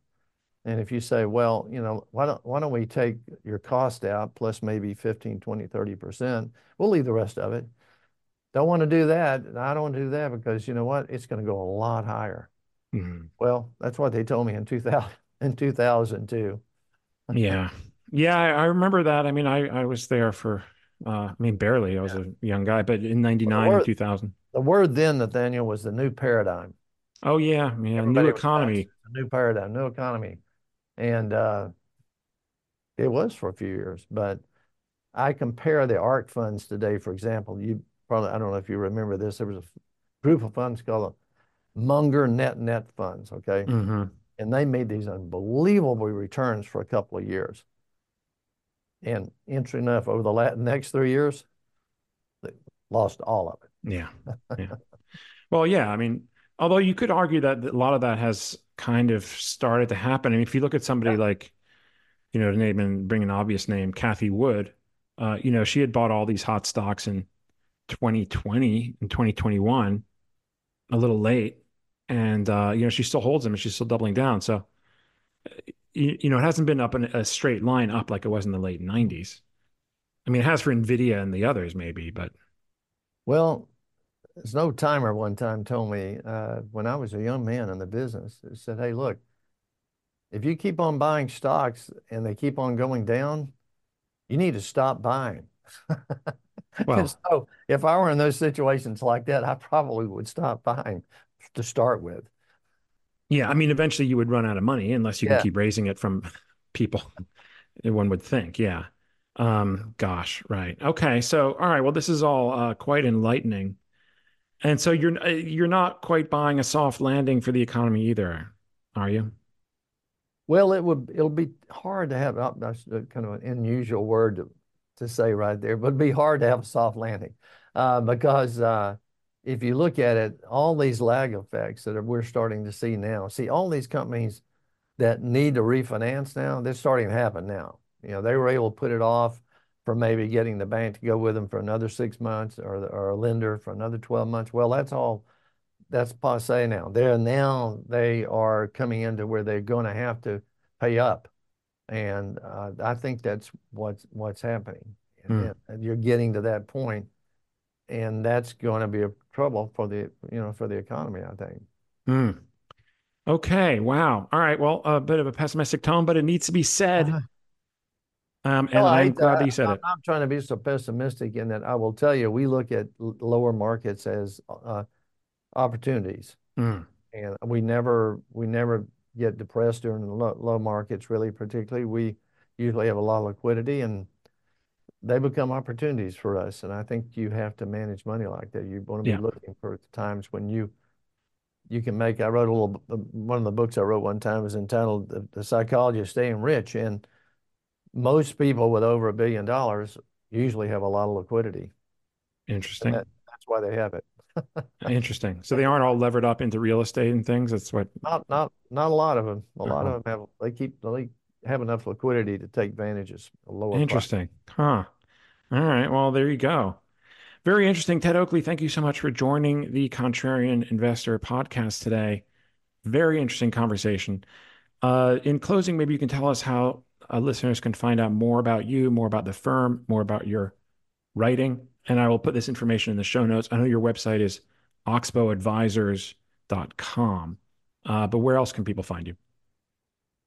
And 0.65 0.81
if 0.81 0.91
you 0.91 1.01
say, 1.01 1.27
well, 1.27 1.69
you 1.71 1.83
know, 1.83 2.07
why 2.11 2.25
don't 2.25 2.45
why 2.45 2.59
don't 2.59 2.73
we 2.73 2.87
take 2.87 3.19
your 3.45 3.59
cost 3.59 4.05
out 4.05 4.35
plus 4.35 4.63
maybe 4.63 4.95
15, 4.95 5.41
20, 5.41 5.67
30%, 5.67 6.51
we'll 6.79 6.89
leave 6.89 7.05
the 7.05 7.13
rest 7.13 7.37
of 7.39 7.53
it. 7.53 7.67
Don't 8.55 8.69
want 8.69 8.81
to 8.81 8.87
do 8.87 9.09
that. 9.09 9.43
I 9.57 9.75
don't 9.75 9.83
want 9.83 9.95
to 9.95 10.01
do 10.01 10.11
that 10.11 10.31
because 10.31 10.67
you 10.67 10.75
know 10.75 10.85
what? 10.85 11.11
It's 11.11 11.27
going 11.27 11.45
to 11.45 11.47
go 11.47 11.61
a 11.61 11.71
lot 11.77 12.05
higher. 12.05 12.49
Mm-hmm. 12.95 13.27
Well, 13.41 13.73
that's 13.81 13.99
what 13.99 14.13
they 14.13 14.23
told 14.23 14.47
me 14.47 14.55
in 14.55 14.65
2000 14.65 15.11
in 15.41 15.57
2002. 15.57 16.61
yeah. 17.35 17.71
Yeah, 18.11 18.37
I, 18.37 18.67
remember 18.67 19.03
that. 19.03 19.27
I 19.27 19.33
mean, 19.33 19.49
I, 19.49 19.67
I 19.67 19.85
was 19.87 20.07
there 20.07 20.31
for, 20.31 20.63
uh, 21.05 21.11
I 21.11 21.35
mean, 21.41 21.57
barely. 21.57 21.99
I 21.99 22.03
was 22.03 22.15
yeah. 22.15 22.21
a 22.21 22.47
young 22.47 22.63
guy, 22.63 22.83
but 22.83 23.01
in 23.01 23.21
99 23.21 23.67
well, 23.67 23.77
and 23.79 23.85
2000. 23.85 24.33
The 24.53 24.61
word 24.61 24.95
then, 24.95 25.19
Nathaniel, 25.19 25.67
was 25.67 25.83
the 25.83 25.91
new 25.91 26.11
paradigm. 26.11 26.75
Oh, 27.25 27.39
yeah. 27.39 27.75
Yeah. 27.83 27.99
Everybody 27.99 28.29
new 28.29 28.35
economy. 28.35 28.89
New 29.13 29.29
paradigm, 29.29 29.73
new 29.73 29.87
economy. 29.87 30.39
And 30.97 31.33
uh, 31.33 31.71
it 32.99 33.09
was 33.09 33.35
for 33.35 33.49
a 33.49 33.55
few 33.55 33.69
years. 33.69 34.07
But 34.09 34.39
I 35.13 35.33
compare 35.33 35.85
the 35.89 35.99
ARK 35.99 36.31
funds 36.31 36.69
today, 36.69 36.99
for 36.99 37.13
example. 37.13 37.61
You 37.61 37.83
probably, 38.15 38.31
I 38.31 38.39
don't 38.39 38.53
know 38.53 38.57
if 38.57 38.69
you 38.69 38.79
remember 38.79 39.17
this, 39.17 39.39
there 39.39 39.47
was 39.47 39.57
a 39.57 39.63
group 40.23 40.45
of 40.45 40.55
funds 40.55 40.83
called 40.83 41.15
the 41.75 41.81
Munder 41.81 42.29
Net 42.29 42.59
Net 42.59 42.87
Funds, 42.97 43.33
okay? 43.33 43.65
Mm-hmm. 43.67 44.05
And 44.39 44.53
they 44.53 44.65
made 44.65 44.89
these 44.89 45.09
unbelievable 45.09 46.07
returns 46.07 46.65
for 46.65 46.81
a 46.81 46.85
couple 46.85 47.19
of 47.19 47.25
years. 47.29 47.65
And 49.03 49.33
interesting 49.47 49.81
enough, 49.81 50.07
over 50.07 50.23
the 50.23 50.55
next 50.57 50.91
three 50.91 51.11
years, 51.11 51.45
they 52.43 52.51
lost 52.91 53.21
all 53.21 53.49
of 53.49 53.59
it. 53.63 53.93
Yeah. 53.93 54.09
Yeah. 54.59 54.77
well, 55.51 55.67
yeah. 55.67 55.91
I 55.91 55.97
mean, 55.97 56.25
although 56.59 56.79
you 56.79 56.95
could 56.95 57.11
argue 57.11 57.41
that 57.41 57.65
a 57.65 57.73
lot 57.73 57.95
of 57.95 58.03
that 58.03 58.19
has 58.19 58.57
kind 58.77 59.11
of 59.11 59.25
started 59.25 59.89
to 59.89 59.95
happen. 59.97 60.33
I 60.33 60.37
mean, 60.37 60.43
if 60.43 60.55
you 60.55 60.61
look 60.61 60.75
at 60.75 60.85
somebody 60.85 61.13
yeah. 61.13 61.25
like, 61.25 61.53
you 62.33 62.41
know, 62.41 62.53
to 62.53 62.57
name 62.57 62.79
and 62.79 63.09
bring 63.09 63.25
an 63.25 63.31
obvious 63.31 63.69
name, 63.69 63.93
Cathie 63.93 64.31
Wood, 64.31 64.73
uh, 65.19 65.39
you 65.43 65.51
know, 65.51 65.65
she 65.65 65.81
had 65.81 65.93
bought 65.93 66.11
all 66.11 66.27
these 66.27 66.43
hot 66.43 66.67
stocks 66.67 67.07
in 67.07 67.27
2020 67.89 68.97
and 69.01 69.11
2021, 69.11 70.03
a 70.93 70.97
little 70.97 71.21
late. 71.21 71.59
And, 72.09 72.49
uh, 72.49 72.73
you 72.75 72.83
know, 72.83 72.91
she 72.91 73.03
still 73.03 73.21
holds 73.21 73.45
them 73.45 73.55
and 73.55 73.61
she's 73.61 73.75
still 73.75 73.87
doubling 73.87 74.15
down. 74.15 74.41
So, 74.41 74.67
you, 75.95 76.19
you 76.21 76.31
know, 76.31 76.39
it 76.39 76.43
hasn't 76.43 76.67
been 76.67 76.81
up 76.81 76.95
in 76.95 77.05
a 77.05 77.25
straight 77.25 77.63
line 77.63 77.91
up 77.91 78.11
like 78.11 78.25
it 78.25 78.29
was 78.29 78.47
in 78.47 78.53
the 78.53 78.59
late 78.59 78.81
90s. 78.83 79.41
I 80.27 80.31
mean, 80.31 80.43
it 80.43 80.47
has 80.47 80.63
for 80.63 80.75
NVIDIA 80.75 81.23
and 81.23 81.33
the 81.33 81.45
others, 81.45 81.75
maybe, 81.75 82.11
but. 82.11 82.33
Well, 83.27 83.69
there's 84.35 84.55
no 84.55 84.71
Timer 84.71 85.15
one 85.15 85.37
time 85.37 85.65
told 85.65 85.91
me 85.91 86.19
uh, 86.25 86.57
when 86.73 86.87
I 86.87 86.97
was 86.97 87.15
a 87.15 87.23
young 87.23 87.45
man 87.45 87.71
in 87.71 87.79
the 87.79 87.87
business, 87.87 88.41
he 88.49 88.57
said, 88.57 88.79
Hey, 88.79 88.93
look, 88.93 89.19
if 90.33 90.45
you 90.45 90.57
keep 90.57 90.81
on 90.81 90.99
buying 90.99 91.29
stocks 91.29 91.91
and 92.11 92.27
they 92.27 92.35
keep 92.35 92.59
on 92.59 92.77
going 92.77 93.05
down, 93.05 93.53
you 94.29 94.37
need 94.37 94.55
to 94.55 94.61
stop 94.61 95.01
buying. 95.01 95.47
Well, 96.87 97.07
so 97.09 97.49
if 97.69 97.85
I 97.85 97.97
were 97.99 98.11
in 98.11 98.19
those 98.19 98.37
situations 98.37 99.03
like 99.03 99.27
that, 99.27 99.45
I 99.45 99.55
probably 99.55 100.07
would 100.07 100.29
stop 100.29 100.63
buying 100.65 101.03
to 101.55 101.63
start 101.63 102.03
with. 102.03 102.29
Yeah, 103.29 103.49
I 103.49 103.55
mean, 103.55 103.71
eventually 103.71 104.09
you 104.09 104.17
would 104.17 104.31
run 104.31 104.47
out 104.47 104.57
of 104.57 104.63
money 104.63 104.93
unless 104.93 105.23
you 105.23 105.29
yeah. 105.29 105.37
can 105.37 105.45
keep 105.45 105.57
raising 105.57 105.87
it 105.87 105.99
from 105.99 106.23
people. 106.73 107.03
One 107.83 108.09
would 108.09 108.23
think, 108.23 108.59
yeah. 108.59 108.85
Um, 109.37 109.95
gosh, 109.97 110.43
right. 110.49 110.79
Okay, 110.81 111.21
so 111.21 111.53
all 111.55 111.69
right. 111.69 111.81
Well, 111.81 111.93
this 111.93 112.09
is 112.09 112.23
all 112.23 112.53
uh, 112.53 112.75
quite 112.75 113.05
enlightening. 113.05 113.77
And 114.63 114.81
so 114.81 114.93
you're 114.93 115.21
uh, 115.23 115.29
you're 115.29 115.67
not 115.67 116.03
quite 116.03 116.31
buying 116.31 116.61
a 116.61 116.65
soft 116.65 117.01
landing 117.01 117.41
for 117.41 117.51
the 117.51 117.61
economy 117.61 118.07
either, 118.07 118.53
are 118.95 119.11
you? 119.11 119.33
Well, 120.47 120.73
it 120.73 120.85
would 120.85 121.11
it'll 121.13 121.31
be 121.31 121.51
hard 121.71 122.11
to 122.11 122.19
have 122.19 122.37
that's 122.59 122.85
kind 122.85 123.27
of 123.27 123.35
an 123.35 123.43
unusual 123.43 124.05
word 124.05 124.49
to, 124.99 125.09
say 125.09 125.33
right 125.33 125.61
there, 125.61 125.77
but 125.77 125.89
it'd 125.89 125.99
be 125.99 126.11
hard 126.11 126.41
to 126.41 126.47
have 126.47 126.61
a 126.61 126.65
soft 126.65 126.97
landing 126.97 127.35
uh, 127.75 128.01
because 128.01 128.61
uh, 128.61 128.97
if 129.45 129.63
you 129.63 129.75
look 129.75 129.99
at 129.99 130.17
it, 130.17 130.41
all 130.49 130.77
these 130.77 131.01
lag 131.01 131.35
effects 131.35 131.85
that 131.85 132.03
we're 132.03 132.23
starting 132.23 132.65
to 132.65 132.73
see 132.73 132.97
now, 132.97 133.29
see 133.29 133.49
all 133.49 133.69
these 133.69 133.87
companies 133.87 134.43
that 134.99 135.23
need 135.23 135.55
to 135.55 135.61
refinance 135.61 136.37
now, 136.37 136.61
they're 136.61 136.75
starting 136.75 137.09
to 137.09 137.15
happen 137.15 137.47
now. 137.47 137.79
You 138.03 138.11
know, 138.11 138.23
they 138.23 138.37
were 138.37 138.49
able 138.49 138.71
to 138.71 138.77
put 138.77 138.91
it 138.91 139.03
off 139.03 139.41
for 139.85 139.95
maybe 139.95 140.29
getting 140.29 140.59
the 140.59 140.67
bank 140.67 140.99
to 140.99 141.07
go 141.07 141.19
with 141.19 141.35
them 141.35 141.49
for 141.49 141.59
another 141.59 141.89
six 141.89 142.21
months 142.21 142.59
or, 142.59 142.87
or 142.87 143.11
a 143.11 143.15
lender 143.15 143.59
for 143.59 143.73
another 143.73 143.99
12 143.99 144.29
months. 144.29 144.53
Well, 144.53 144.71
that's 144.71 144.93
all, 144.93 145.25
that's 145.91 146.13
passe 146.13 146.67
now. 146.67 146.89
They're 146.89 147.19
now, 147.19 147.81
they 147.89 148.25
are 148.25 148.69
coming 148.69 149.03
into 149.03 149.27
where 149.27 149.43
they're 149.43 149.61
going 149.61 149.87
to 149.87 149.93
have 149.93 150.23
to 150.23 150.43
pay 150.81 150.99
up. 150.99 151.29
And 151.89 152.39
uh, 152.43 152.73
I 152.83 152.95
think 152.95 153.23
that's 153.23 153.51
what's, 153.73 154.07
what's 154.11 154.41
happening. 154.41 154.85
Mm. 155.29 155.55
And 155.69 155.83
you're 155.83 155.97
getting 155.97 156.35
to 156.35 156.43
that 156.43 156.67
point, 156.67 157.07
and 157.89 158.25
that's 158.25 158.53
going 158.53 158.81
to 158.83 158.89
be 158.89 159.03
a 159.03 159.11
trouble 159.33 159.73
for 159.75 159.89
the, 159.89 160.11
you 160.31 160.39
know, 160.39 160.53
for 160.53 160.69
the 160.69 160.77
economy, 160.77 161.21
I 161.23 161.35
think. 161.35 161.63
Mm. 162.09 162.39
Okay. 163.27 163.81
Wow. 163.81 164.29
All 164.31 164.39
right. 164.39 164.61
Well, 164.61 164.83
a 164.85 165.01
bit 165.01 165.19
of 165.21 165.27
a 165.27 165.33
pessimistic 165.33 165.83
tone, 165.83 166.05
but 166.05 166.17
it 166.19 166.25
needs 166.25 166.47
to 166.47 166.53
be 166.53 166.63
said. 166.63 167.09
Uh-huh. 167.09 167.21
Um, 168.47 168.67
and 168.67 168.75
well, 168.75 168.87
I'm 168.87 169.07
I, 169.07 169.09
glad 169.09 169.41
uh, 169.41 169.45
you 169.47 169.51
said 169.51 169.67
I'm 169.67 169.75
it. 169.77 169.81
I'm 169.83 170.03
trying 170.05 170.21
to 170.21 170.27
be 170.27 170.39
so 170.41 170.57
pessimistic 170.57 171.37
in 171.37 171.49
that 171.49 171.65
I 171.65 171.75
will 171.75 171.95
tell 171.95 172.15
you, 172.15 172.31
we 172.31 172.47
look 172.47 172.71
at 172.73 172.87
lower 172.99 173.55
markets 173.55 174.07
as 174.07 174.43
uh, 174.51 174.85
opportunities, 175.57 176.37
mm. 176.59 176.85
and 177.15 177.37
we 177.43 177.63
never 177.63 178.21
we 178.33 178.47
never 178.47 178.85
get 179.17 179.39
depressed 179.39 179.83
during 179.83 180.03
the 180.03 180.13
low, 180.13 180.37
low, 180.39 180.59
markets. 180.59 181.11
Really, 181.11 181.31
particularly, 181.31 181.85
we 181.85 182.17
usually 182.59 182.87
have 182.87 182.97
a 182.97 183.01
lot 183.01 183.19
of 183.19 183.25
liquidity, 183.25 183.81
and 183.81 184.07
they 185.03 185.19
become 185.19 185.53
opportunities 185.53 186.17
for 186.17 186.39
us. 186.39 186.63
And 186.63 186.73
I 186.73 186.83
think 186.83 187.17
you 187.17 187.31
have 187.31 187.57
to 187.57 187.67
manage 187.67 188.07
money 188.07 188.27
like 188.27 188.53
that. 188.53 188.65
You 188.65 188.83
want 188.83 189.05
to 189.05 189.11
be 189.11 189.21
looking 189.21 189.55
for 189.61 189.77
the 189.77 189.89
times 189.97 190.33
when 190.33 190.49
you 190.49 190.71
you 191.69 191.83
can 191.83 191.97
make. 191.97 192.21
I 192.21 192.29
wrote 192.29 192.49
a 192.49 192.53
little 192.53 192.83
one 192.89 193.39
of 193.39 193.45
the 193.45 193.53
books 193.53 193.79
I 193.79 193.83
wrote 193.83 194.03
one 194.03 194.21
time 194.21 194.43
was 194.43 194.55
entitled 194.55 195.09
"The, 195.09 195.27
the 195.33 195.45
Psychology 195.45 196.01
of 196.01 196.11
Staying 196.11 196.37
Rich," 196.37 196.75
and 196.75 197.07
most 197.95 198.39
people 198.39 198.71
with 198.71 198.83
over 198.83 199.09
a 199.09 199.15
billion 199.15 199.45
dollars 199.45 199.97
usually 200.31 200.69
have 200.69 200.83
a 200.83 200.89
lot 200.89 201.09
of 201.09 201.17
liquidity. 201.17 201.71
Interesting. 202.49 202.93
That, 202.93 203.07
that's 203.27 203.47
why 203.47 203.61
they 203.61 203.75
have 203.75 203.95
it. 203.95 204.05
Interesting. 204.89 205.41
So 205.43 205.57
they 205.57 205.65
aren't 205.65 205.85
all 205.85 205.97
levered 205.97 206.25
up 206.25 206.41
into 206.41 206.61
real 206.61 206.81
estate 206.81 207.11
and 207.11 207.25
things. 207.25 207.51
That's 207.51 207.73
what. 207.73 207.89
Not 208.03 208.29
not 208.29 208.53
not 208.71 208.91
a 208.91 208.95
lot 208.95 209.19
of 209.19 209.27
them. 209.27 209.43
A 209.59 209.63
uh-huh. 209.63 209.75
lot 209.75 209.87
of 209.87 210.03
them 210.03 210.03
have. 210.07 210.29
They 210.41 210.51
keep 210.51 210.81
they 210.83 211.09
have 211.47 211.63
enough 211.63 211.87
liquidity 211.87 212.39
to 212.39 212.49
take 212.49 212.71
advantages. 212.71 213.31
Lower. 213.47 213.79
Interesting. 213.79 214.29
Price. 214.47 214.87
Huh. 215.51 215.57
All 215.57 215.65
right. 215.65 215.91
Well, 215.91 216.11
there 216.11 216.29
you 216.29 216.37
go. 216.37 216.77
Very 217.45 217.69
interesting, 217.69 218.01
Ted 218.01 218.17
Oakley. 218.17 218.41
Thank 218.41 218.63
you 218.63 218.71
so 218.71 218.81
much 218.81 219.01
for 219.01 219.11
joining 219.11 219.73
the 219.73 219.91
Contrarian 219.91 220.71
Investor 220.71 221.19
podcast 221.19 221.83
today. 221.83 222.25
Very 222.85 223.21
interesting 223.21 223.51
conversation. 223.51 224.25
Uh, 224.81 225.19
in 225.25 225.39
closing, 225.39 225.77
maybe 225.77 225.93
you 225.93 225.99
can 225.99 226.09
tell 226.09 226.29
us 226.29 226.41
how 226.41 226.85
uh, 227.13 227.19
listeners 227.19 227.61
can 227.61 227.75
find 227.75 228.01
out 228.01 228.13
more 228.13 228.39
about 228.39 228.65
you, 228.65 228.91
more 228.91 229.07
about 229.07 229.27
the 229.27 229.33
firm, 229.35 229.85
more 229.89 230.01
about 230.01 230.27
your 230.27 230.55
writing. 231.15 231.69
And 231.87 232.01
I 232.01 232.09
will 232.09 232.19
put 232.19 232.33
this 232.35 232.49
information 232.49 232.91
in 232.93 232.97
the 232.97 233.05
show 233.05 233.27
notes. 233.27 233.49
I 233.51 233.59
know 233.59 233.65
your 233.65 233.81
website 233.81 234.21
is 234.21 234.41
oxbowadvisors.com, 234.87 237.39
uh, 237.87 238.07
but 238.07 238.19
where 238.19 238.37
else 238.37 238.53
can 238.53 238.65
people 238.65 238.83
find 238.83 239.07
you? 239.07 239.17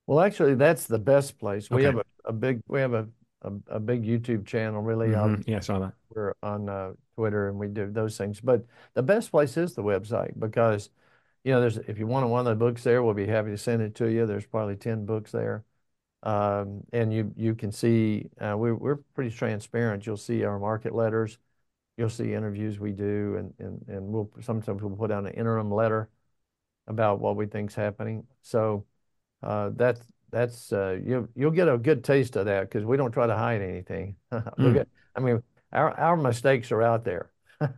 Well, 0.06 0.20
actually, 0.22 0.54
that's 0.56 0.86
the 0.86 1.00
best 1.00 1.40
place. 1.40 1.70
We 1.70 1.84
have 1.84 1.98
a, 1.98 2.04
a, 2.26 2.34
big 2.34 2.62
we 2.68 2.80
have 2.80 2.94
a, 2.94 3.08
a, 3.42 3.52
a 3.68 3.80
big 3.80 4.04
YouTube 4.04 4.46
channel. 4.46 4.82
Really, 4.82 5.10
mm-hmm. 5.10 5.36
um, 5.36 5.44
yeah, 5.48 5.58
I 5.58 5.62
saw 5.62 5.80
that. 5.80 5.94
We're 6.14 6.34
on 6.42 6.70
uh, 6.70 6.94
Twitter 7.16 7.50
and 7.50 7.58
we 7.58 7.68
do 7.68 7.92
those 7.92 8.18
things. 8.18 8.40
But 8.40 8.66
the 8.94 9.04
best 9.04 9.32
place 9.32 9.58
is 9.58 9.74
the 9.74 9.84
website 9.84 10.40
because 10.40 10.90
you 11.44 11.54
know, 11.54 11.62
there's 11.62 11.78
if 11.78 11.98
you 11.98 12.08
want 12.08 12.28
one 12.28 12.42
of 12.42 12.46
the 12.46 12.56
books 12.56 12.84
there, 12.84 13.02
we'll 13.02 13.14
be 13.14 13.26
happy 13.26 13.52
to 13.52 13.58
send 13.58 13.82
it 13.82 13.96
to 13.96 14.08
you. 14.08 14.26
There's 14.26 14.46
probably 14.46 14.76
ten 14.76 15.06
books 15.06 15.32
there. 15.32 15.64
Um, 16.28 16.84
and 16.92 17.14
you 17.14 17.32
you 17.38 17.56
can 17.56 17.72
see 17.72 18.30
uh, 18.42 18.54
we're 18.58 18.76
we're 18.76 18.98
pretty 19.16 19.34
transparent. 19.34 20.06
You'll 20.06 20.18
see 20.18 20.44
our 20.44 20.60
market 20.60 20.94
letters, 20.94 21.38
you'll 21.96 22.10
see 22.10 22.34
interviews 22.34 22.82
we 22.82 22.92
do, 22.92 23.38
and 23.38 23.54
and 23.60 23.86
and 23.88 24.08
we'll 24.08 24.30
sometimes 24.42 24.84
we'll 24.84 24.98
put 24.98 25.10
out 25.10 25.26
an 25.26 25.32
interim 25.32 25.72
letter 25.72 26.10
about 26.86 27.22
what 27.22 27.38
we 27.38 27.46
think's 27.46 27.76
happening. 27.76 28.26
So 28.42 28.86
uh, 29.42 29.70
that's 29.74 30.02
that's 30.30 30.74
uh, 30.74 31.00
you 31.02 31.30
you'll 31.34 31.52
get 31.52 31.70
a 31.70 31.78
good 31.78 32.04
taste 32.04 32.36
of 32.36 32.48
that 32.48 32.70
because 32.70 32.84
we 32.84 32.98
don't 32.98 33.14
try 33.14 33.26
to 33.26 33.36
hide 33.38 33.62
anything. 33.62 34.18
mm. 34.34 34.74
get, 34.74 34.90
I 35.16 35.22
mean, 35.22 35.42
our 35.72 35.98
our 35.98 36.18
mistakes 36.18 36.74
are 36.74 36.82
out 36.82 37.06
there. 37.06 37.32
put 37.62 37.72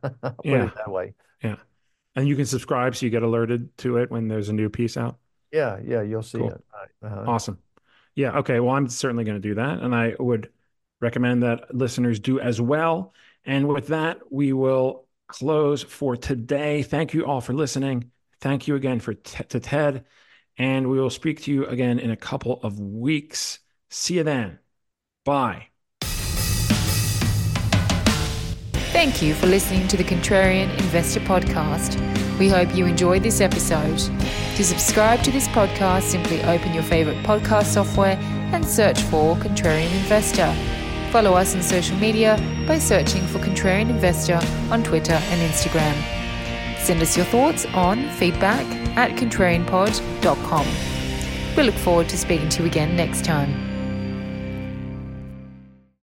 yeah. 0.44 0.66
it 0.66 0.76
that 0.76 0.90
way. 0.90 1.14
Yeah, 1.44 1.58
and 2.16 2.28
you 2.28 2.36
can 2.36 2.48
subscribe 2.48 2.96
so 2.96 3.06
you 3.06 3.12
get 3.12 3.22
alerted 3.22 3.78
to 3.78 3.98
it 3.98 4.10
when 4.10 4.28
there's 4.28 4.50
a 4.50 4.54
new 4.54 4.70
piece 4.70 4.98
out. 4.98 5.20
Yeah, 5.52 5.80
yeah, 5.86 6.02
you'll 6.02 6.24
see 6.24 6.40
cool. 6.40 6.50
it. 6.50 6.64
Uh-huh. 7.04 7.24
Awesome. 7.28 7.60
Yeah. 8.16 8.40
Okay. 8.40 8.60
Well, 8.60 8.76
I'm 8.76 8.88
certainly 8.90 9.24
going 9.24 9.42
to 9.42 9.48
do 9.48 9.56
that. 9.56 9.80
And 9.80 9.96
I 9.96 10.16
would 10.20 10.50
recommend 11.02 11.44
that 11.44 11.74
listeners 11.74 12.20
do 12.20 12.40
as 12.40 12.60
well. 12.60 13.14
And 13.46 13.68
with 13.68 13.88
that, 13.88 14.20
we 14.32 14.54
will 14.54 15.06
close 15.28 15.84
for 15.84 16.18
today. 16.18 16.84
Thank 16.84 17.14
you 17.14 17.26
all 17.26 17.42
for 17.42 17.54
listening. 17.54 18.12
Thank 18.42 18.68
you 18.68 18.76
again 18.76 19.00
for 19.00 19.14
t- 19.14 19.44
to 19.44 19.60
Ted. 19.60 20.06
And 20.58 20.90
we 20.90 21.00
will 21.00 21.10
speak 21.10 21.44
to 21.44 21.52
you 21.52 21.66
again 21.66 22.00
in 22.00 22.12
a 22.12 22.18
couple 22.18 22.60
of 22.64 22.80
weeks. 22.80 23.60
See 23.90 24.16
you 24.16 24.24
then. 24.24 24.60
Bye. 25.24 25.68
Thank 28.92 29.22
you 29.22 29.34
for 29.34 29.48
listening 29.48 29.88
to 29.88 29.98
the 29.98 30.04
Contrarian 30.04 30.70
Investor 30.80 31.22
Podcast. 31.22 31.98
We 32.40 32.50
hope 32.50 32.76
you 32.76 32.86
enjoyed 32.86 33.24
this 33.24 33.40
episode. 33.40 34.00
To 34.60 34.66
subscribe 34.66 35.24
to 35.24 35.32
this 35.32 35.48
podcast, 35.48 36.02
simply 36.02 36.44
open 36.44 36.74
your 36.74 36.84
favorite 36.84 37.24
podcast 37.24 37.68
software 37.68 38.18
and 38.52 38.66
search 38.66 39.00
for 39.04 39.38
Contrarian 39.38 39.90
Investor. 40.02 40.54
Follow 41.14 41.32
us 41.32 41.56
on 41.56 41.62
social 41.62 41.96
media 41.96 42.36
by 42.68 42.78
searching 42.78 43.26
for 43.28 43.40
Contrarian 43.40 43.90
Investor 43.90 44.38
on 44.70 44.84
Twitter 44.84 45.14
and 45.14 45.50
Instagram. 45.50 45.96
Send 46.78 47.02
us 47.02 47.16
your 47.16 47.26
thoughts 47.28 47.68
on 47.68 48.10
feedback 48.18 48.66
at 48.98 49.12
contrarianpod.com. 49.12 50.68
We 51.56 51.64
look 51.64 51.76
forward 51.76 52.10
to 52.10 52.18
speaking 52.18 52.50
to 52.50 52.64
you 52.64 52.68
again 52.68 52.98
next 52.98 53.24
time. 53.24 53.69